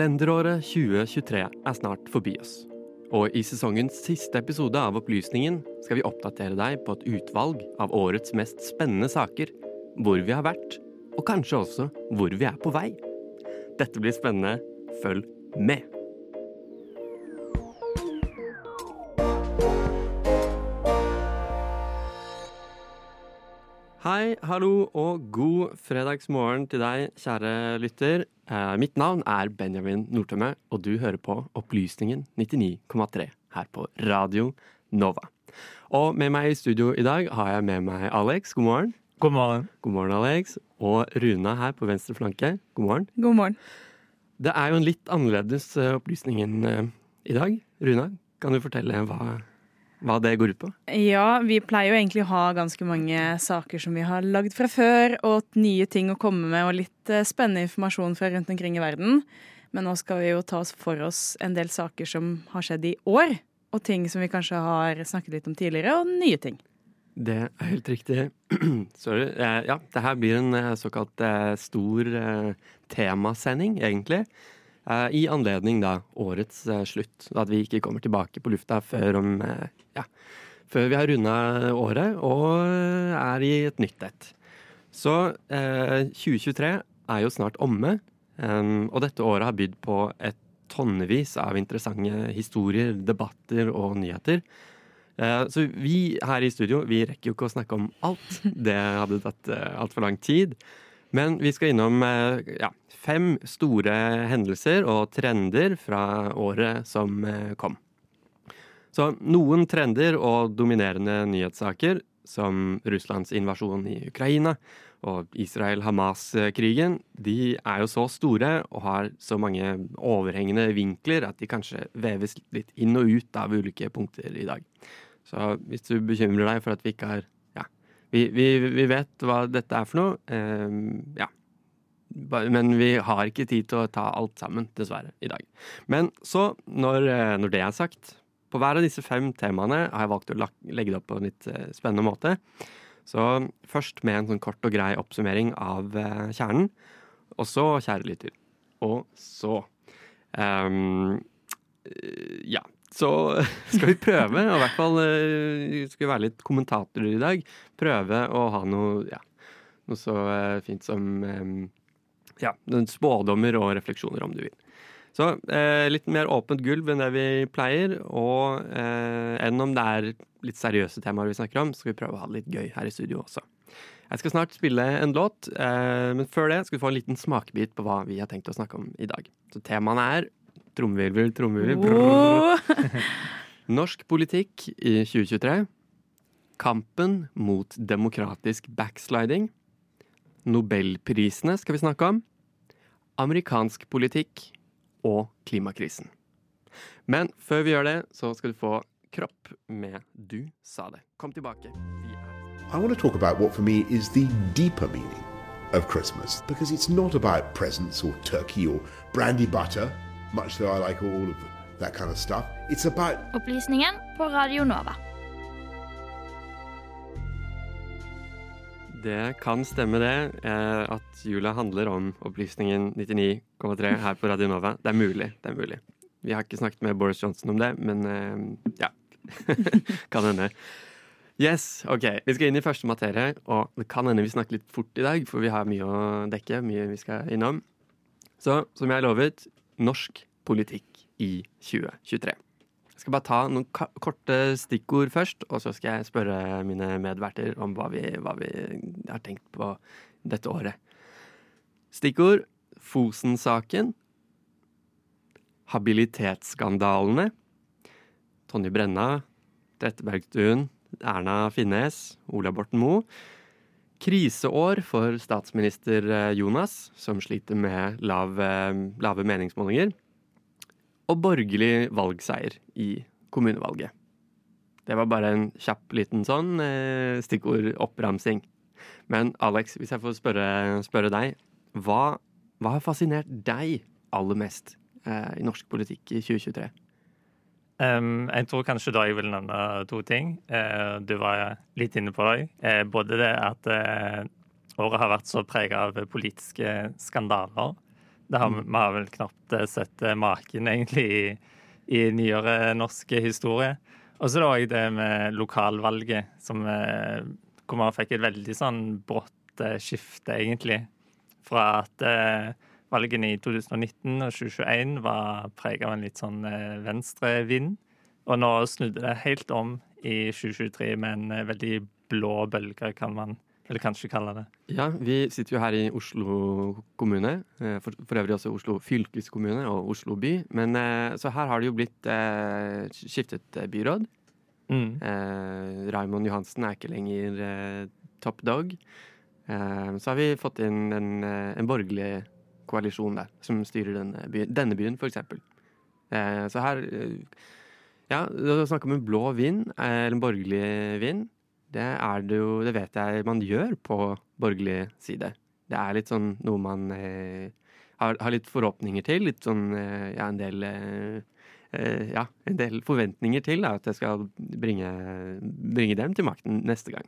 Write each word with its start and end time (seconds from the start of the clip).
Kalenderåret 0.00 0.62
2023 0.64 1.40
er 1.44 1.74
snart 1.76 2.06
forbi 2.08 2.32
oss. 2.40 2.62
Og 3.12 3.34
i 3.36 3.42
sesongens 3.44 3.98
siste 4.00 4.40
episode 4.40 4.80
av 4.80 4.96
Opplysningen 4.96 5.58
skal 5.84 5.98
vi 5.98 6.06
oppdatere 6.08 6.56
deg 6.56 6.78
på 6.86 6.96
et 6.96 7.04
utvalg 7.18 7.60
av 7.84 7.92
årets 7.92 8.32
mest 8.32 8.64
spennende 8.64 9.10
saker, 9.12 9.52
hvor 10.00 10.24
vi 10.24 10.32
har 10.32 10.48
vært, 10.48 10.80
og 11.20 11.28
kanskje 11.28 11.60
også 11.60 11.90
hvor 12.16 12.32
vi 12.32 12.48
er 12.48 12.56
på 12.64 12.72
vei. 12.72 12.94
Dette 13.76 14.00
blir 14.00 14.16
spennende. 14.16 14.56
Følg 15.04 15.28
med! 15.60 15.99
Hallo 24.46 24.88
og 24.96 25.26
god 25.34 25.74
fredagsmorgen 25.80 26.66
til 26.70 26.80
deg, 26.82 27.10
kjære 27.20 27.80
lytter. 27.82 28.24
Eh, 28.50 28.76
mitt 28.80 28.96
navn 28.98 29.22
er 29.28 29.50
Benjamin 29.52 30.06
Nordtømme, 30.10 30.54
og 30.70 30.82
du 30.84 30.96
hører 30.98 31.18
på 31.20 31.36
Opplysningen 31.58 32.24
99,3 32.40 33.28
her 33.54 33.68
på 33.72 33.86
Radio 34.06 34.52
Nova. 34.90 35.28
Og 35.90 36.16
med 36.16 36.32
meg 36.32 36.50
i 36.50 36.58
studio 36.58 36.92
i 36.94 37.04
dag 37.06 37.28
har 37.34 37.52
jeg 37.56 37.66
med 37.68 37.86
meg 37.90 38.08
Alex. 38.12 38.54
God 38.54 38.64
morgen. 38.64 38.94
God 39.20 39.32
morgen. 39.36 39.68
God 39.82 39.92
morgen, 39.92 40.16
Alex. 40.16 40.56
Og 40.80 41.06
Runa 41.20 41.54
her 41.58 41.72
på 41.76 41.86
venstre 41.90 42.14
flanke. 42.14 42.58
God 42.74 42.84
morgen. 42.84 43.08
God 43.20 43.34
morgen. 43.34 43.56
Det 44.40 44.54
er 44.56 44.70
jo 44.70 44.80
en 44.80 44.88
litt 44.88 45.12
annerledes 45.12 45.76
opplysning 45.76 46.00
opplysningen 46.00 46.64
eh, 46.64 46.82
i 47.28 47.36
dag. 47.36 47.60
Runa, 47.82 48.10
kan 48.40 48.54
du 48.56 48.62
fortelle 48.62 49.04
hva, 49.04 49.40
hva 50.00 50.16
det 50.22 50.32
går 50.40 50.54
ut 50.54 50.60
på? 50.62 50.70
Ja, 50.96 51.40
vi 51.44 51.60
pleier 51.60 51.92
jo 51.92 51.98
egentlig 51.98 52.24
å 52.24 52.30
ha 52.30 52.44
ganske 52.56 52.86
mange 52.88 53.20
saker 53.42 53.82
som 53.82 53.96
vi 53.96 54.04
har 54.06 54.24
lagd 54.24 54.54
fra 54.56 54.68
før, 54.70 55.16
og 55.26 55.60
nye 55.60 55.86
ting 55.90 56.10
å 56.12 56.18
komme 56.20 56.48
med, 56.50 56.64
og 56.66 56.78
litt 56.78 57.12
eh, 57.12 57.26
spennende 57.28 57.66
informasjon 57.66 58.16
fra 58.18 58.30
rundt 58.32 58.50
omkring 58.52 58.78
i 58.78 58.82
verden. 58.82 59.22
Men 59.76 59.86
nå 59.86 59.94
skal 60.00 60.22
vi 60.22 60.32
jo 60.32 60.42
ta 60.42 60.62
oss 60.64 60.72
for 60.74 60.98
oss 61.06 61.36
en 61.44 61.54
del 61.54 61.70
saker 61.70 62.08
som 62.08 62.32
har 62.54 62.64
skjedd 62.66 62.88
i 62.90 62.96
år, 63.10 63.36
og 63.70 63.84
ting 63.86 64.08
som 64.10 64.24
vi 64.24 64.30
kanskje 64.32 64.58
har 64.58 65.02
snakket 65.06 65.36
litt 65.36 65.50
om 65.50 65.56
tidligere, 65.58 66.00
og 66.00 66.08
nye 66.10 66.40
ting. 66.42 66.56
Det 67.20 67.36
er 67.44 67.68
helt 67.68 67.90
riktig. 67.90 68.30
Sorry. 69.04 69.28
Eh, 69.36 69.60
Ja, 69.68 69.76
det 69.92 70.04
her 70.06 70.16
blir 70.18 70.40
en 70.40 70.56
eh, 70.56 70.72
såkalt 70.80 71.20
stor 71.60 72.08
temasending, 72.90 73.78
egentlig. 73.84 74.24
Eh, 74.88 75.08
I 75.20 75.26
anledning 75.28 75.80
da 75.82 76.00
årets 76.16 76.62
eh, 76.70 76.84
slutt. 76.88 77.28
At 77.36 77.50
vi 77.52 77.62
ikke 77.64 77.82
kommer 77.84 78.00
tilbake 78.04 78.40
på 78.40 78.52
lufta 78.52 78.80
før 78.84 79.20
om 79.20 79.34
eh, 79.44 79.66
Ja, 79.98 80.06
før 80.70 80.88
vi 80.88 80.98
har 80.98 81.10
runda 81.10 81.34
året 81.76 82.16
og 82.16 82.46
eh, 82.64 83.16
er 83.18 83.44
i 83.46 83.52
et 83.68 83.82
nytt 83.82 84.06
et. 84.06 84.30
Så 84.94 85.16
eh, 85.52 86.08
2023 86.14 86.70
er 87.10 87.20
jo 87.24 87.30
snart 87.30 87.58
omme, 87.62 87.98
em, 88.42 88.88
og 88.90 89.02
dette 89.04 89.22
året 89.26 89.48
har 89.48 89.56
bydd 89.58 89.76
på 89.82 90.00
et 90.18 90.38
tonnevis 90.70 91.36
av 91.42 91.58
interessante 91.58 92.30
historier, 92.34 92.92
debatter 92.94 93.70
og 93.74 93.96
nyheter. 93.98 94.42
Eh, 95.18 95.44
Så 95.50 95.66
vi 95.70 96.18
her 96.22 96.42
i 96.46 96.50
studio 96.50 96.84
vi 96.86 97.02
rekker 97.06 97.30
jo 97.30 97.36
ikke 97.36 97.50
å 97.50 97.54
snakke 97.54 97.78
om 97.78 97.90
alt. 98.06 98.40
Det 98.46 98.78
hadde 98.78 99.20
tatt 99.26 99.50
altfor 99.76 100.06
lang 100.06 100.18
tid. 100.22 100.54
Men 101.16 101.38
vi 101.42 101.52
skal 101.52 101.72
innom 101.72 102.02
eh, 102.06 102.56
ja, 102.60 102.70
fem 102.94 103.34
store 103.48 103.94
hendelser 104.30 104.86
og 104.88 105.10
trender 105.14 105.76
fra 105.80 106.30
året 106.38 106.86
som 106.88 107.24
eh, 107.26 107.54
kom. 107.58 107.78
Så 108.94 109.12
noen 109.22 109.66
trender 109.70 110.18
og 110.18 110.54
dominerende 110.58 111.22
nyhetssaker, 111.30 112.02
som 112.30 112.78
Russlands 112.86 113.32
invasjon 113.34 113.86
i 113.90 113.96
Ukraina 114.10 114.52
og 115.08 115.32
Israel-Hamas-krigen, 115.40 116.98
de 117.16 117.56
er 117.56 117.82
jo 117.82 117.88
så 117.90 118.04
store 118.12 118.50
og 118.68 118.84
har 118.84 119.10
så 119.22 119.38
mange 119.40 119.72
overhengende 119.96 120.68
vinkler 120.76 121.26
at 121.26 121.40
de 121.40 121.48
kanskje 121.50 121.86
veves 121.98 122.36
litt 122.54 122.70
inn 122.76 122.98
og 123.00 123.08
ut 123.08 123.40
av 123.40 123.54
ulike 123.56 123.88
punkter 123.94 124.36
i 124.36 124.46
dag. 124.46 124.62
Så 125.26 125.54
hvis 125.70 125.86
du 125.88 125.96
bekymrer 126.04 126.52
deg 126.52 126.62
for 126.64 126.76
at 126.76 126.84
vi 126.84 126.92
ikke 126.94 127.10
har 127.14 127.26
vi, 128.10 128.28
vi, 128.34 128.46
vi 128.74 128.86
vet 128.90 129.26
hva 129.26 129.44
dette 129.50 129.76
er 129.76 129.86
for 129.88 130.00
noe. 130.00 130.16
eh, 130.30 130.80
ja. 131.20 131.28
Men 132.10 132.72
vi 132.74 132.96
har 132.98 133.28
ikke 133.30 133.46
tid 133.46 133.68
til 133.70 133.84
å 133.84 133.90
ta 133.90 134.08
alt 134.18 134.40
sammen, 134.40 134.66
dessverre, 134.74 135.12
i 135.22 135.28
dag. 135.30 135.44
Men 135.86 136.10
så, 136.26 136.50
når, 136.66 137.06
eh, 137.06 137.36
når 137.38 137.52
det 137.54 137.60
er 137.62 137.76
sagt, 137.76 138.16
på 138.50 138.58
hver 138.58 138.80
av 138.80 138.82
disse 138.82 139.02
fem 139.06 139.30
temaene 139.38 139.84
har 139.92 140.04
jeg 140.04 140.10
valgt 140.10 140.32
å 140.34 140.38
legge 140.74 140.90
det 140.90 140.98
opp 140.98 141.06
på 141.12 141.20
en 141.20 141.28
litt 141.28 141.46
eh, 141.46 141.68
spennende 141.76 142.02
måte. 142.02 142.34
Så 143.06 143.26
først 143.70 144.02
med 144.06 144.18
en 144.18 144.30
sånn 144.32 144.42
kort 144.42 144.66
og 144.66 144.74
grei 144.74 144.90
oppsummering 144.98 145.52
av 145.54 145.94
eh, 145.98 146.32
kjernen. 146.34 146.66
Og 147.38 147.46
så, 147.46 147.64
kjære 147.78 148.08
lytter, 148.10 148.34
og 148.82 149.06
så 149.18 149.60
eh, 150.34 150.68
Ja. 152.50 152.60
Så 152.94 153.10
skal 153.74 153.92
vi 153.92 153.98
prøve, 154.02 154.44
og 154.46 154.56
i 154.56 154.62
hvert 154.64 154.78
fall 154.78 155.02
eh, 155.04 155.82
skal 155.90 156.06
vi 156.06 156.10
være 156.10 156.26
litt 156.28 156.46
kommentatorer 156.46 157.12
i 157.12 157.20
dag. 157.22 157.44
Prøve 157.80 158.24
å 158.34 158.46
ha 158.56 158.64
noe, 158.68 159.04
ja, 159.10 159.20
noe 159.90 159.98
så 159.98 160.16
eh, 160.32 160.56
fint 160.66 160.86
som 160.86 161.22
ehm, 161.26 161.60
ja, 162.42 162.54
spådommer 162.90 163.58
og 163.60 163.74
refleksjoner, 163.78 164.24
om 164.26 164.34
du 164.34 164.42
vil. 164.46 164.56
Så 165.16 165.32
eh, 165.50 165.86
litt 165.90 166.06
mer 166.10 166.30
åpent 166.30 166.62
gulv 166.62 166.90
enn 166.90 167.02
det 167.02 167.10
vi 167.14 167.28
pleier, 167.50 167.96
og 168.06 168.66
eh, 168.70 169.36
enn 169.42 169.62
om 169.62 169.74
det 169.74 169.86
er 169.94 170.10
litt 170.46 170.58
seriøse 170.58 171.02
temaer 171.04 171.30
vi 171.30 171.38
snakker 171.38 171.62
om, 171.62 171.72
skal 171.76 171.92
vi 171.92 171.98
prøve 171.98 172.16
å 172.16 172.22
ha 172.22 172.28
det 172.30 172.40
litt 172.40 172.52
gøy 172.52 172.70
her 172.76 172.88
i 172.88 172.94
studio 172.94 173.24
også. 173.24 173.42
Jeg 174.10 174.22
skal 174.22 174.32
snart 174.32 174.54
spille 174.56 174.84
en 174.98 175.14
låt, 175.14 175.50
eh, 175.54 176.10
men 176.18 176.26
før 176.30 176.50
det 176.50 176.64
skal 176.66 176.78
vi 176.78 176.82
få 176.82 176.90
en 176.90 176.96
liten 176.96 177.18
smakebit 177.18 177.76
på 177.78 177.84
hva 177.86 178.00
vi 178.08 178.18
har 178.22 178.30
tenkt 178.30 178.50
å 178.50 178.56
snakke 178.56 178.78
om 178.78 178.88
i 178.98 179.06
dag. 179.10 179.28
Så 179.54 179.62
temaene 179.66 180.06
er 180.16 180.30
trommevirvel, 180.76 181.32
trommevirvel. 181.36 181.96
Oh. 181.96 182.58
Norsk 183.70 184.06
politikk 184.10 184.68
i 184.76 185.00
2023. 185.06 185.64
Kampen 186.60 187.16
mot 187.34 187.76
demokratisk 187.76 188.68
backsliding. 188.76 189.48
Nobelprisene 190.44 191.56
skal 191.60 191.76
vi 191.76 191.82
snakke 191.84 192.08
om. 192.12 192.22
Amerikansk 193.20 193.86
politikk 193.92 194.50
og 195.06 195.28
klimakrisen. 195.48 196.08
Men 197.10 197.30
før 197.38 197.64
vi 197.66 197.74
gjør 197.74 197.86
det, 197.88 197.98
så 198.14 198.32
skal 198.36 198.52
du 198.52 198.58
få 198.58 198.80
Kropp 199.10 199.48
med 199.66 200.04
Du 200.14 200.46
sa 200.62 200.90
det. 200.90 201.00
Kom 201.18 201.32
tilbake. 201.32 201.72
I 202.72 202.76
want 202.76 202.90
to 202.90 202.94
talk 202.94 203.16
about 203.16 203.40
what 203.40 203.52
for 203.52 203.62
me 203.62 203.84
is 203.90 204.08
the 204.08 204.28
deeper 204.54 204.86
meaning 204.86 205.24
of 205.72 205.88
Christmas 205.88 206.42
because 206.46 206.70
it's 206.70 206.88
not 206.88 207.14
about 207.14 207.54
presents 207.54 208.04
or 208.04 208.14
turkey 208.24 208.66
or 208.66 208.80
brandy 209.12 209.46
butter, 209.46 209.92
much 210.34 210.58
though 210.58 210.70
I 210.70 210.78
like 210.88 211.02
all 211.02 211.30
of 211.30 211.36
that 211.78 211.94
kind 211.94 212.10
of 212.10 212.18
stuff. 212.18 212.44
It's 212.70 212.86
about 212.86 213.18
Opplysningen 213.34 213.94
på 214.16 214.24
Radio 214.24 214.64
Nova. 214.64 214.96
Det 219.02 219.34
kan 219.40 219.64
stemme 219.64 219.98
det, 219.98 220.30
eh, 220.44 220.92
at 220.92 221.24
jula 221.24 221.52
handler 221.52 221.88
om 221.88 222.12
opplysningen 222.20 222.92
99,3 222.96 223.96
her 223.96 224.14
på 224.14 224.28
Radio 224.28 224.48
Nova. 224.48 224.76
Det 224.82 224.88
er 224.88 224.92
mulig. 224.92 225.32
det 225.42 225.50
er 225.50 225.54
mulig. 225.54 225.78
Vi 226.22 226.32
har 226.32 226.44
ikke 226.44 226.56
snakket 226.60 226.82
med 226.82 226.96
Boris 226.96 227.22
Johnson 227.22 227.50
om 227.50 227.58
det, 227.58 227.78
men 227.78 228.06
eh, 228.06 228.72
ja. 228.78 228.88
kan 230.12 230.24
hende. 230.24 230.50
Yes, 231.40 231.84
ok. 231.88 232.20
Vi 232.26 232.34
skal 232.34 232.50
inn 232.50 232.56
i 232.60 232.60
første 232.60 232.86
materie, 232.86 233.34
og 233.48 233.70
det 233.78 233.88
kan 233.88 234.06
hende 234.06 234.22
vi 234.22 234.28
snakker 234.28 234.58
litt 234.58 234.68
fort 234.68 234.98
i 234.98 235.02
dag, 235.06 235.24
for 235.28 235.40
vi 235.40 235.48
har 235.48 235.64
mye 235.64 235.86
å 235.86 236.00
dekke, 236.28 236.60
mye 236.60 236.90
vi 236.90 236.98
skal 237.00 237.30
innom. 237.32 237.62
Så 238.40 238.66
som 238.76 238.92
jeg 238.92 239.04
lovet, 239.04 239.46
norsk 239.80 240.22
politikk 240.48 241.04
i 241.20 241.40
2023. 241.64 242.36
Jeg 242.90 243.04
skal 243.04 243.14
bare 243.14 243.24
ta 243.24 243.40
noen 243.48 243.64
korte 243.72 244.36
stikkord 244.60 245.12
først, 245.14 245.46
og 245.48 245.62
så 245.64 245.72
skal 245.72 246.00
jeg 246.00 246.10
spørre 246.10 246.60
mine 246.68 246.98
medverter 247.00 247.56
om 247.56 247.72
hva 247.76 247.88
vi, 247.92 248.02
hva 248.20 248.34
vi 248.36 248.50
har 249.08 249.22
tenkt 249.24 249.46
på 249.56 249.72
dette 250.28 250.50
året. 250.52 250.76
Stikkord 251.90 252.44
Fosen-saken. 252.76 253.94
Habilitetsskandalene. 255.72 257.30
Tonje 258.50 258.72
Brenna, 258.74 259.22
Trettebergstuen, 259.80 260.68
Erna 261.00 261.44
Finnes, 261.54 262.18
Ola 262.28 262.52
Borten 262.52 262.82
Moe. 262.82 263.04
Kriseår 264.00 264.80
for 264.86 265.18
statsminister 265.20 266.06
eh, 266.08 266.30
Jonas, 266.38 266.88
som 266.96 267.20
sliter 267.20 267.58
med 267.58 268.00
lav, 268.00 268.38
eh, 268.40 268.86
lave 269.02 269.26
meningsmålinger 269.28 269.92
og 271.10 271.18
borgerlig 271.24 271.90
valgseier 271.96 272.56
i 272.78 272.92
kommunevalget. 273.34 273.90
Det 274.86 274.96
var 274.98 275.06
bare 275.10 275.30
en 275.34 275.44
kjapp 275.60 275.92
liten 275.94 276.24
sånn 276.26 276.58
eh, 276.64 277.20
stikkordoppramsing. 277.24 278.40
Men 279.12 279.34
Alex, 279.44 279.76
hvis 279.78 279.92
jeg 279.92 280.02
får 280.02 280.16
spørre, 280.18 280.46
spørre 280.86 281.12
deg, 281.12 281.36
hva, 281.76 282.16
hva 282.62 282.76
har 282.76 282.84
fascinert 282.84 283.28
deg 283.28 283.84
aller 284.16 284.38
mest 284.38 284.76
eh, 285.04 285.36
i 285.38 285.46
norsk 285.46 285.68
politikk 285.70 286.14
i 286.16 286.22
2023? 286.22 286.70
Um, 287.80 288.28
jeg 288.28 288.44
tror 288.50 288.64
kanskje 288.68 288.92
da 288.92 289.06
jeg 289.08 289.16
vil 289.16 289.30
nevne 289.32 289.58
to 289.88 290.02
ting. 290.04 290.34
Uh, 290.52 291.00
du 291.00 291.14
var 291.20 291.56
litt 291.80 291.96
inne 291.96 292.12
på 292.12 292.26
det. 292.28 292.50
Uh, 292.60 292.82
både 292.84 293.16
det 293.22 293.30
at 293.32 293.70
uh, 293.72 294.20
året 294.80 295.00
har 295.00 295.12
vært 295.14 295.30
så 295.30 295.44
prega 295.48 295.86
av 295.86 296.00
politiske 296.12 296.90
skandaler, 297.00 297.78
har, 298.30 298.52
Vi 298.60 298.76
har 298.76 298.92
vel 298.94 299.08
knapt 299.10 299.56
sett 299.66 300.04
maken, 300.14 300.68
egentlig, 300.70 301.06
i, 301.10 301.24
i 301.98 302.02
nyere 302.14 302.74
norsk 302.76 303.16
historie. 303.24 303.72
Og 304.20 304.28
så 304.28 304.38
er 304.38 304.42
det 304.42 304.50
òg 304.50 304.66
det 304.70 304.84
med 304.94 305.34
lokalvalget, 305.34 306.36
som, 306.38 306.62
hvor 306.62 307.80
man 307.80 307.96
fikk 307.96 308.12
et 308.14 308.22
veldig 308.22 308.54
sånn 308.54 308.80
brått 309.08 309.64
skifte, 309.82 310.36
egentlig. 310.36 310.78
Fra 311.48 311.80
at 311.80 312.04
valgene 312.90 313.34
i 313.34 313.38
2019 313.42 314.18
og 314.26 314.32
2021 314.34 314.96
var 315.04 315.50
preget 315.58 315.86
av 315.86 315.94
en 315.94 316.04
litt 316.04 316.20
sånn 316.20 316.42
eh, 316.48 316.80
venstrevind. 316.86 317.76
Og 318.30 318.40
nå 318.42 318.50
snudde 318.70 319.02
det 319.04 319.20
helt 319.24 319.50
om 319.54 319.76
i 320.02 320.30
2023 320.34 320.96
med 321.00 321.12
en 321.16 321.36
eh, 321.38 321.46
veldig 321.48 321.78
blå 322.10 322.34
bølge, 322.50 322.92
kan 322.98 323.14
man 323.14 323.36
eller 323.70 323.78
kanskje 323.78 324.08
kalle 324.10 324.32
det. 324.34 324.42
Ja, 324.74 324.88
vi 324.90 325.28
sitter 325.30 325.54
jo 325.54 325.60
her 325.62 325.74
i 325.78 325.84
Oslo 325.94 326.38
kommune. 326.98 327.44
eh, 327.62 327.76
For, 327.84 327.94
for 328.02 328.18
øvrig 328.18 328.34
også 328.34 328.50
Oslo 328.50 328.80
fylkeskommune 328.82 329.62
og 329.70 329.92
Oslo 329.94 330.16
by. 330.18 330.32
Men 330.50 330.74
så 331.22 331.30
her 331.30 331.46
har 331.46 331.62
det 331.62 331.70
jo 331.70 331.76
blitt 331.78 332.10
eh, 332.10 332.90
skiftet 332.90 333.60
byråd. 333.70 334.08
Mm. 334.70 334.90
Eh, 334.98 335.86
Raymond 335.94 336.26
Johansen 336.26 336.66
er 336.66 336.74
ikke 336.74 336.90
lenger 336.90 337.38
eh, 337.46 337.86
top 338.22 338.42
dog. 338.42 338.74
Så 339.50 340.06
har 340.12 340.14
vi 340.14 340.28
fått 340.38 340.60
inn 340.62 340.92
en, 340.94 341.24
en 341.26 341.66
borgerlig 341.66 342.20
koalisjon 342.70 343.18
der, 343.18 343.30
som 343.44 343.60
styrer 343.66 343.98
denne 343.98 344.28
byen, 344.30 344.54
denne 344.54 344.78
byen 344.78 344.98
eksempel. 345.08 345.42
Eh, 346.10 346.46
så 346.50 346.62
her 346.64 346.84
eh, 346.86 347.18
Ja, 348.10 348.24
å 348.26 348.64
snakke 348.66 348.88
om 348.88 348.96
en 348.96 349.04
blå 349.06 349.28
vind, 349.38 349.68
eh, 349.76 350.06
eller 350.06 350.16
en 350.16 350.22
borgerlig 350.22 350.64
vind, 351.02 351.28
det 351.70 351.86
er 351.86 352.24
det 352.26 352.40
jo 352.40 352.62
Det 352.66 352.74
vet 352.74 352.98
jeg 352.98 353.26
man 353.26 353.42
gjør 353.42 353.76
på 353.86 353.98
borgerlig 354.40 354.88
side. 354.98 355.32
Det 355.70 355.78
er 355.78 355.94
litt 355.94 356.10
sånn 356.10 356.32
noe 356.42 356.58
man 356.58 356.90
eh, 356.90 357.52
har, 358.02 358.18
har 358.18 358.34
litt 358.34 358.48
forhåpninger 358.50 359.04
til. 359.06 359.28
Litt 359.28 359.44
sånn 359.46 359.70
eh, 359.78 360.08
ja, 360.16 360.26
en 360.26 360.40
del 360.40 360.66
eh, 360.66 361.20
ja, 362.10 362.24
en 362.50 362.56
del 362.58 362.80
forventninger 362.82 363.44
til 363.46 363.62
da, 363.62 363.76
at 363.78 363.86
jeg 363.86 364.00
skal 364.00 364.24
bringe, 364.34 364.90
bringe 365.40 365.94
dem 366.00 366.16
til 366.18 366.26
makten 366.26 366.64
neste 366.66 366.90
gang. 366.96 367.06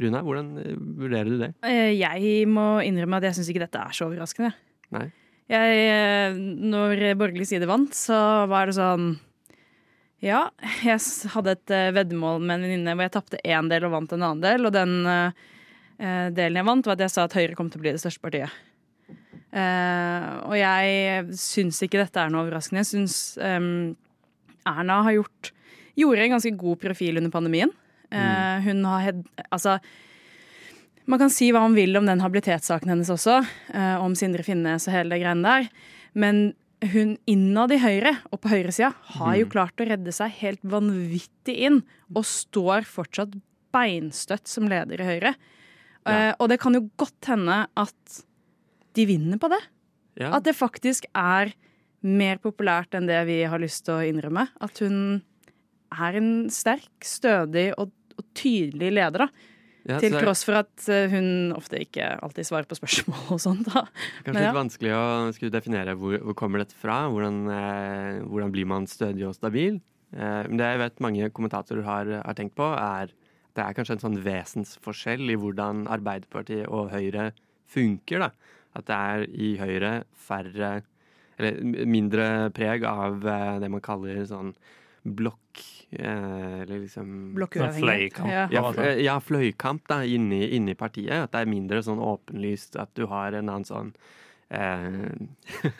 Runa, 0.00 0.22
hvordan 0.24 0.54
vurderer 0.96 1.28
du 1.28 1.42
det? 1.42 1.50
Jeg 1.98 2.46
må 2.48 2.78
innrømme 2.86 3.18
at 3.18 3.28
jeg 3.28 3.36
syns 3.36 3.50
ikke 3.52 3.66
dette 3.66 3.82
er 3.82 3.96
så 3.98 4.06
overraskende. 4.06 4.54
Nei. 4.94 5.08
Jeg, 5.48 5.80
eh, 5.88 6.36
når 6.36 7.02
borgerlig 7.16 7.48
side 7.48 7.68
vant, 7.68 7.94
så 7.96 8.18
var 8.50 8.68
det 8.68 8.76
sånn 8.76 9.10
Ja, 10.24 10.48
jeg 10.84 11.00
hadde 11.32 11.54
et 11.56 11.74
eh, 11.74 11.90
veddemål 11.96 12.42
med 12.42 12.58
en 12.58 12.66
venninne 12.66 12.96
hvor 12.96 13.06
jeg 13.06 13.14
tapte 13.16 13.42
én 13.44 13.70
del 13.70 13.86
og 13.88 13.94
vant 13.96 14.16
en 14.16 14.24
annen 14.24 14.44
del. 14.44 14.68
Og 14.68 14.74
den 14.74 14.96
eh, 15.08 16.28
delen 16.36 16.60
jeg 16.60 16.68
vant, 16.68 16.88
var 16.88 16.98
at 16.98 17.06
jeg 17.06 17.14
sa 17.14 17.28
at 17.28 17.36
Høyre 17.38 17.56
kom 17.58 17.70
til 17.72 17.80
å 17.80 17.86
bli 17.86 17.94
det 17.96 18.02
største 18.02 18.24
partiet. 18.24 18.64
Uh, 19.48 20.44
og 20.44 20.58
jeg 20.58 21.36
syns 21.40 21.78
ikke 21.80 22.02
dette 22.02 22.20
er 22.20 22.28
noe 22.28 22.42
overraskende. 22.44 22.82
Jeg 22.82 22.90
syns 22.90 23.14
um, 23.40 23.94
Erna 24.68 24.98
har 25.06 25.14
gjort 25.16 25.54
gjorde 25.98 26.26
en 26.26 26.36
ganske 26.36 26.52
god 26.58 26.80
profil 26.82 27.18
under 27.20 27.32
pandemien. 27.32 27.72
Eh, 28.10 28.60
hun 28.64 28.84
har 28.88 29.10
altså 29.50 29.78
man 31.08 31.20
kan 31.22 31.32
si 31.32 31.50
hva 31.54 31.64
man 31.64 31.76
vil 31.76 31.96
om 31.98 32.06
den 32.08 32.20
habilitetssaken 32.20 32.92
hennes 32.92 33.10
også, 33.12 33.40
eh, 33.72 33.96
om 33.96 34.14
Sindre 34.18 34.44
Finnes 34.46 34.88
og 34.88 34.94
hele 34.94 35.16
det 35.16 35.22
greiene 35.22 35.46
der. 35.46 35.68
Men 36.18 36.42
hun 36.92 37.16
innad 37.26 37.72
i 37.74 37.80
Høyre 37.82 38.12
og 38.30 38.42
på 38.42 38.52
høyresida 38.52 38.92
har 39.16 39.34
jo 39.40 39.48
klart 39.50 39.80
å 39.80 39.86
redde 39.88 40.12
seg 40.14 40.36
helt 40.38 40.62
vanvittig 40.62 41.56
inn, 41.66 41.80
og 42.14 42.28
står 42.28 42.86
fortsatt 42.86 43.34
beinstøtt 43.74 44.46
som 44.50 44.68
leder 44.70 45.00
i 45.00 45.08
Høyre. 45.08 45.34
Eh, 46.08 46.32
og 46.38 46.48
det 46.52 46.60
kan 46.62 46.76
jo 46.76 46.86
godt 47.00 47.32
hende 47.32 47.64
at 47.76 48.20
de 48.96 49.08
vinner 49.08 49.40
på 49.40 49.50
det. 49.52 49.60
Ja. 50.18 50.32
At 50.38 50.46
det 50.46 50.56
faktisk 50.58 51.08
er 51.16 51.52
mer 52.00 52.38
populært 52.42 52.94
enn 52.94 53.08
det 53.08 53.18
vi 53.28 53.42
har 53.48 53.60
lyst 53.62 53.84
til 53.86 53.98
å 53.98 54.06
innrømme. 54.06 54.46
At 54.62 54.80
hun 54.84 55.20
er 55.92 56.18
en 56.18 56.32
sterk, 56.52 56.92
stødig 57.04 57.70
og, 57.78 57.92
og 58.16 58.26
tydelig 58.38 58.92
leder, 58.94 59.26
da. 59.26 59.56
Ja, 59.88 59.96
Til 60.02 60.12
tross 60.12 60.42
for 60.44 60.58
at 60.58 60.88
eh, 60.92 61.08
hun 61.08 61.54
ofte 61.56 61.78
ikke 61.80 62.10
alltid 62.20 62.44
svarer 62.44 62.68
på 62.68 62.76
spørsmål 62.76 63.30
og 63.34 63.40
sånt. 63.40 63.70
da. 63.70 63.86
Kanskje 64.26 64.34
Men 64.34 64.42
ja. 64.42 64.50
litt 64.50 64.58
vanskelig 64.58 64.92
å 64.92 65.04
skulle 65.36 65.54
definere 65.54 65.94
hvor, 65.96 66.18
hvor 66.26 66.36
kommer 66.36 66.60
dette 66.60 66.76
fra. 66.76 67.06
Hvordan, 67.08 67.38
eh, 67.54 68.18
hvordan 68.28 68.52
blir 68.52 68.68
man 68.68 68.88
stødig 68.90 69.24
og 69.30 69.36
stabil? 69.38 69.80
Eh, 70.12 70.42
men 70.48 70.60
det 70.60 70.68
jeg 70.74 70.82
vet 70.82 71.02
mange 71.04 71.30
kommentatorer 71.32 71.88
har, 71.88 72.12
har 72.20 72.36
tenkt 72.36 72.56
på, 72.58 72.68
er 72.76 73.14
det 73.56 73.64
er 73.64 73.74
kanskje 73.74 73.96
en 73.96 74.04
sånn 74.04 74.20
vesensforskjell 74.22 75.32
i 75.32 75.38
hvordan 75.40 75.86
Arbeiderpartiet 75.90 76.68
og 76.68 76.92
Høyre 76.92 77.32
funker. 77.68 78.28
da. 78.28 78.30
At 78.78 78.86
det 78.88 78.98
er 78.98 79.24
i 79.32 79.54
Høyre 79.58 79.92
færre 80.14 80.82
Eller 81.38 81.86
mindre 81.86 82.50
preg 82.50 82.82
av 82.84 83.22
eh, 83.22 83.58
det 83.62 83.70
man 83.70 83.82
kaller 83.82 84.24
sånn 84.26 84.52
blokk... 85.04 85.64
Eh, 85.90 86.60
eller 86.62 86.82
liksom 86.82 87.32
Blokkuavhengighet. 87.34 88.12
fløykamp. 88.12 88.28
Ja. 88.28 88.46
ja, 88.52 88.62
Ja, 88.76 88.84
eh, 88.84 89.02
ja, 89.06 89.18
fløykamp 89.24 89.86
da, 89.88 90.02
inni, 90.04 90.42
inni 90.56 90.74
partiet. 90.76 91.24
At 91.24 91.32
det 91.32 91.40
er 91.46 91.50
mindre 91.50 91.80
sånn 91.82 91.98
åpenlyst 92.02 92.76
at 92.80 92.92
du 92.98 93.06
har 93.08 93.32
en 93.38 93.48
annen 93.48 93.64
sånn 93.64 93.94
eh, 94.50 95.08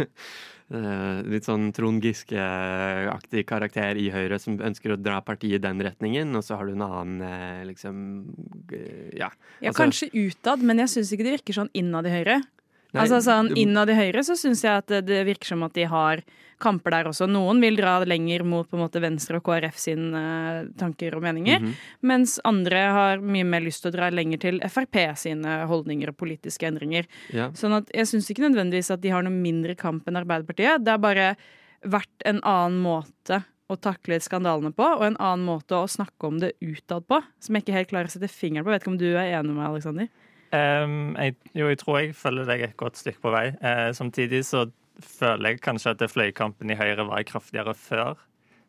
eh, 0.72 1.20
Litt 1.28 1.44
sånn 1.48 1.68
Trond 1.76 2.02
Giske-aktig 2.04 3.44
karakter 3.48 4.00
i 4.00 4.08
Høyre 4.14 4.38
som 4.40 4.56
ønsker 4.60 4.94
å 4.96 5.00
dra 5.00 5.20
partiet 5.24 5.60
i 5.60 5.64
den 5.66 5.80
retningen, 5.84 6.32
og 6.36 6.44
så 6.46 6.56
har 6.60 6.68
du 6.68 6.74
en 6.76 6.84
annen 6.88 7.22
eh, 7.28 7.64
liksom 7.68 8.02
Ja. 9.12 9.28
Ja, 9.60 9.70
Altså- 9.72 9.82
kanskje 9.82 10.10
utad, 10.12 10.62
men 10.64 10.78
jeg 10.84 10.88
syns 10.96 11.12
ikke 11.12 11.24
det 11.28 11.36
virker 11.40 11.60
sånn 11.62 11.70
innad 11.76 12.06
i 12.08 12.14
Høyre. 12.16 12.40
Nei, 12.94 13.02
altså 13.04 13.18
sånn 13.20 13.50
Innad 13.60 13.90
i 13.92 13.94
Høyre 13.98 14.22
så 14.24 14.32
syns 14.38 14.62
jeg 14.64 14.72
at 14.72 14.86
det, 15.04 15.18
virker 15.28 15.44
som 15.50 15.62
at 15.66 15.74
de 15.76 15.84
har 15.84 16.22
kamper 16.58 16.90
der 16.90 17.04
også. 17.10 17.28
Noen 17.30 17.60
vil 17.60 17.76
dra 17.76 17.98
lenger 18.02 18.42
mot 18.48 18.66
på 18.68 18.78
en 18.78 18.82
måte 18.82 19.00
Venstre 19.00 19.36
og 19.38 19.44
KrF 19.44 19.76
sine 19.78 20.22
eh, 20.64 20.70
tanker 20.80 21.14
og 21.14 21.22
meninger, 21.22 21.60
Mhm. 21.60 21.74
mens 22.02 22.38
andre 22.44 22.80
har 22.90 23.18
mye 23.18 23.44
mer 23.44 23.60
lyst 23.60 23.82
til 23.82 23.92
å 23.92 23.96
dra 23.98 24.08
lenger 24.10 24.40
til 24.40 24.58
Frp 24.60 24.96
sine 25.16 25.66
holdninger 25.68 26.08
og 26.08 26.16
politiske 26.16 26.66
endringer. 26.66 27.04
ja. 27.30 27.50
Sånn 27.50 27.76
at 27.76 27.90
jeg 27.94 28.06
syns 28.06 28.30
ikke 28.30 28.48
nødvendigvis 28.48 28.90
at 28.90 29.00
de 29.02 29.10
har 29.10 29.22
noe 29.22 29.32
mindre 29.36 29.76
kamp 29.76 30.08
enn 30.08 30.16
Arbeiderpartiet. 30.16 30.82
Det 30.82 30.88
har 30.90 30.98
bare 30.98 31.36
vært 31.84 32.24
en 32.24 32.40
annen 32.40 32.80
måte 32.82 33.44
å 33.70 33.76
takle 33.78 34.16
skandalene 34.18 34.72
på, 34.74 34.82
og 34.96 35.02
en 35.04 35.16
annen 35.20 35.44
måte 35.44 35.76
å 35.76 35.84
snakke 35.86 36.24
om 36.26 36.38
det 36.40 36.54
utad 36.64 37.06
på, 37.06 37.22
som 37.38 37.54
jeg 37.54 37.64
ikke 37.66 37.74
helt 37.74 37.90
klarer 37.90 38.08
å 38.08 38.10
sette 38.16 38.30
fingeren 38.32 38.64
på. 38.64 38.70
Vet 38.72 38.82
ikke 38.82 38.94
om 38.94 38.98
du 38.98 39.10
er 39.14 39.38
enig 39.38 39.52
med 39.52 39.56
meg, 39.60 39.66
Aleksander? 39.68 40.08
Ehm, 40.56 41.16
jeg, 41.18 41.36
jo, 41.52 41.68
jeg 41.68 41.80
tror 41.82 41.98
jeg 42.00 42.14
følger 42.16 42.48
deg 42.48 42.62
et 42.64 42.76
godt 42.80 43.00
stykke 43.00 43.20
på 43.24 43.32
vei. 43.34 43.48
Uh, 43.60 43.90
samtidig 43.96 44.44
så 44.48 44.64
føler 45.04 45.54
jeg 45.54 45.62
kanskje 45.64 45.92
at 45.92 46.00
det 46.00 46.10
fløykampen 46.10 46.72
i 46.72 46.78
Høyre 46.78 47.04
var 47.08 47.26
kraftigere 47.28 47.74
før. 47.78 48.16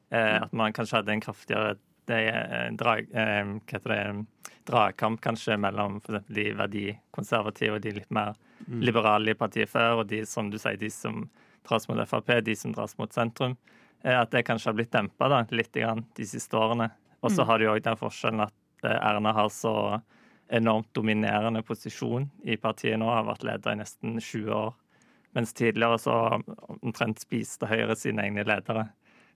Eh, 0.10 0.36
at 0.42 0.54
man 0.58 0.74
kanskje 0.74 1.00
hadde 1.00 1.14
en 1.14 1.22
kraftigere 1.22 1.76
det, 2.10 2.20
eh, 2.34 2.70
drag, 2.74 3.10
uh, 3.14 4.24
dragkamp 4.66 5.22
kanskje 5.22 5.58
mellom 5.62 6.00
for 6.02 6.18
eksempel 6.18 6.36
de 6.36 6.46
verdikonservative 6.58 7.78
og 7.78 7.84
de 7.84 7.94
litt 7.94 8.10
mer 8.14 8.34
liberale 8.70 9.32
i 9.34 9.38
partiet 9.38 9.70
før, 9.70 10.02
og 10.02 10.08
de 10.10 10.24
som 10.26 10.50
du 10.50 10.58
sier, 10.58 10.78
de 10.78 10.90
som 10.90 11.24
dras 11.66 11.88
mot 11.90 12.02
Frp, 12.10 12.42
de 12.46 12.56
som 12.58 12.74
dras 12.74 12.98
mot 12.98 13.14
sentrum. 13.14 13.56
At 14.04 14.32
det 14.32 14.46
kanskje 14.48 14.70
har 14.70 14.78
blitt 14.78 14.92
dempa 14.92 15.46
litt 15.52 15.74
grann 15.74 16.06
de 16.16 16.26
siste 16.26 16.58
årene. 16.58 16.90
Og 17.22 17.32
så 17.32 17.44
har 17.44 17.60
du 17.60 17.68
òg 17.68 17.82
den 17.84 17.98
forskjellen 18.00 18.46
at 18.46 18.54
Erna 18.84 19.34
har 19.36 19.50
så 19.50 20.02
enormt 20.50 20.90
dominerende 20.98 21.62
posisjon 21.64 22.30
i 22.44 22.56
partiet 22.58 22.98
nå, 23.00 23.06
har 23.10 23.26
vært 23.28 23.44
leder 23.46 23.76
i 23.76 23.80
nesten 23.84 24.18
20 24.20 24.50
år. 24.56 24.72
Mens 25.38 25.54
tidligere 25.54 26.00
så 26.02 26.16
omtrent 26.82 27.20
spiste 27.22 27.68
Høyre 27.70 27.94
sine 27.96 28.24
egne 28.26 28.42
ledere. 28.48 28.88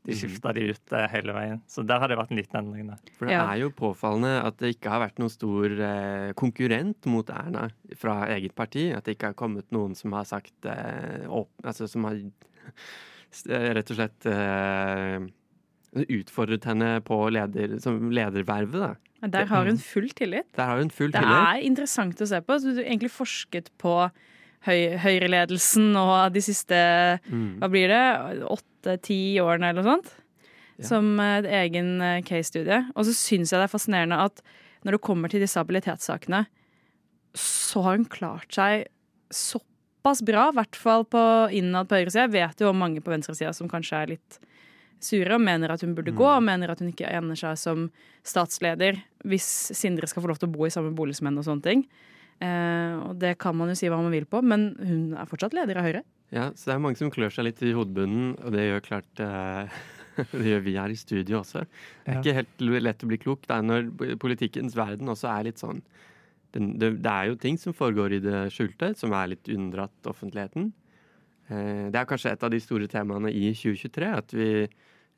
De 0.04 0.12
skifta 0.18 0.52
de 0.58 0.66
ut 0.74 0.92
eh, 0.98 1.06
hele 1.14 1.32
veien. 1.32 1.62
Så 1.70 1.84
der 1.88 2.02
har 2.02 2.10
det 2.12 2.18
vært 2.20 2.32
en 2.34 2.40
liten 2.42 2.58
endring. 2.60 2.88
der. 2.90 2.98
For 3.16 3.26
det 3.30 3.36
Ja. 3.38 3.46
er 3.54 3.62
jo 3.62 3.70
påfallende 3.70 4.34
at 4.44 4.58
det 4.60 4.74
ikke 4.76 4.90
har 4.92 5.00
vært 5.06 5.20
noen 5.22 5.32
stor 5.32 5.70
eh, 5.80 6.34
konkurrent 6.34 7.06
mot 7.06 7.30
Erna 7.30 7.70
fra 7.96 8.18
eget 8.34 8.56
parti. 8.56 8.90
At 8.92 9.06
det 9.06 9.16
ikke 9.16 9.30
har 9.32 9.38
kommet 9.40 9.70
noen 9.72 9.96
som 9.96 10.12
har 10.18 10.26
sagt 10.26 10.66
eh, 10.66 11.24
opp, 11.30 11.54
Altså 11.64 11.88
som 11.88 12.04
har 12.10 12.18
eh, 12.20 13.70
rett 13.78 13.92
og 13.94 13.98
slett 14.02 14.28
eh, 14.28 15.20
utfordret 15.96 16.64
henne 16.66 16.96
på 17.06 17.18
leder, 17.34 17.78
som 17.84 18.10
ledervervet. 18.12 18.80
da. 18.80 19.28
Der 19.28 19.46
har 19.48 19.66
hun 19.70 19.78
full 19.80 20.10
tillit. 20.10 20.50
Der 20.58 20.66
har 20.66 20.78
hun 20.82 20.90
full 20.92 21.12
Det 21.12 21.22
tillit. 21.22 21.56
er 21.56 21.62
interessant 21.64 22.20
å 22.22 22.28
se 22.28 22.42
på. 22.42 22.58
Så 22.60 22.74
du 22.76 22.82
har 22.84 22.90
egentlig 22.90 23.12
forsket 23.12 23.70
på 23.80 24.10
høy, 24.66 24.98
Høyre-ledelsen 25.00 25.96
og 25.96 26.34
de 26.34 26.40
siste 26.42 27.20
Mm. 27.30 27.60
hva 27.60 27.70
blir 27.72 27.88
det, 27.88 28.44
åtte-ti 28.48 29.38
årene 29.40 29.70
eller 29.70 29.82
noe 29.84 29.94
sånt. 29.96 30.14
Ja. 30.80 30.86
Som 30.88 31.20
et 31.20 31.46
egen 31.46 32.02
eh, 32.02 32.22
case-studie. 32.22 32.90
Og 32.96 33.06
så 33.06 33.14
syns 33.14 33.52
jeg 33.52 33.60
det 33.62 33.70
er 33.70 33.78
fascinerende 33.78 34.18
at 34.26 34.42
når 34.84 34.92
det 34.98 35.02
kommer 35.02 35.30
til 35.30 35.40
disse 35.40 35.56
habilitetssakene, 35.62 36.46
så 37.36 37.82
har 37.84 37.96
hun 37.98 38.06
klart 38.06 38.50
seg 38.52 38.88
såpass 39.32 40.22
bra, 40.26 40.50
i 40.50 40.58
hvert 40.58 40.76
fall 40.76 41.06
på 41.06 41.22
innad 41.56 41.88
på 41.88 41.96
høyresida. 42.02 42.26
Jeg 42.28 42.32
vet 42.36 42.60
jo 42.60 42.70
om 42.70 42.78
mange 42.82 43.00
på 43.02 43.12
venstresida 43.14 43.54
som 43.56 43.70
kanskje 43.72 44.02
er 44.04 44.08
litt 44.18 44.40
sure 45.04 45.36
og 45.36 45.42
mener 45.44 45.74
at 45.74 45.82
hun 45.84 45.94
burde 45.98 46.14
gå, 46.16 46.26
og 46.26 46.44
mener 46.46 46.72
at 46.74 46.80
hun 46.84 46.90
ikke 46.92 47.10
egner 47.10 47.36
seg 47.40 47.58
som 47.60 47.88
statsleder 48.24 49.02
hvis 49.28 49.46
Sindre 49.76 50.08
skal 50.10 50.24
få 50.24 50.32
lov 50.32 50.40
til 50.42 50.50
å 50.50 50.56
bo 50.56 50.66
i 50.68 50.74
samme 50.74 50.94
bolig 50.96 51.16
som 51.18 51.28
henne 51.30 51.44
og 51.44 51.48
sånne 51.48 51.66
ting. 51.68 51.86
Eh, 52.44 52.96
og 53.08 53.18
det 53.22 53.36
kan 53.40 53.56
man 53.56 53.70
jo 53.72 53.76
si 53.80 53.88
hva 53.92 54.00
man 54.02 54.12
vil 54.12 54.26
på, 54.28 54.42
men 54.44 54.72
hun 54.82 55.04
er 55.20 55.30
fortsatt 55.30 55.54
leder 55.56 55.80
av 55.80 55.86
Høyre. 55.88 56.04
Ja, 56.34 56.48
så 56.58 56.72
det 56.72 56.76
er 56.76 56.82
mange 56.82 56.98
som 57.00 57.12
klør 57.14 57.32
seg 57.32 57.46
litt 57.46 57.62
i 57.62 57.76
hodebunnen, 57.78 58.34
og 58.42 58.56
det 58.56 58.66
gjør 58.68 58.88
klart 58.88 59.22
eh, 59.24 59.76
Det 60.34 60.46
gjør 60.46 60.60
vi 60.66 60.76
her 60.78 60.92
i 60.94 60.98
studio 60.98 61.40
også. 61.42 61.64
Det 61.66 62.12
er 62.12 62.14
Ja. 62.14 62.22
ikke 62.22 62.36
helt 62.38 62.64
lett 62.86 63.04
å 63.06 63.08
bli 63.10 63.18
klok 63.18 63.48
det 63.50 63.56
er 63.56 63.64
når 63.66 64.18
politikkens 64.22 64.76
verden 64.78 65.10
også 65.10 65.30
er 65.32 65.48
litt 65.48 65.62
sånn 65.62 65.80
det, 66.54 66.90
det 67.02 67.10
er 67.10 67.32
jo 67.32 67.36
ting 67.42 67.56
som 67.58 67.74
foregår 67.74 68.14
i 68.14 68.20
det 68.22 68.44
skjulte, 68.54 68.92
som 68.94 69.10
er 69.18 69.32
litt 69.32 69.48
unndratt 69.50 70.06
offentligheten. 70.06 70.68
Eh, 71.50 71.90
det 71.90 71.98
er 71.98 72.06
kanskje 72.06 72.30
et 72.36 72.44
av 72.46 72.52
de 72.54 72.60
store 72.62 72.86
temaene 72.92 73.32
i 73.34 73.48
2023, 73.58 74.12
at 74.20 74.36
vi 74.38 74.50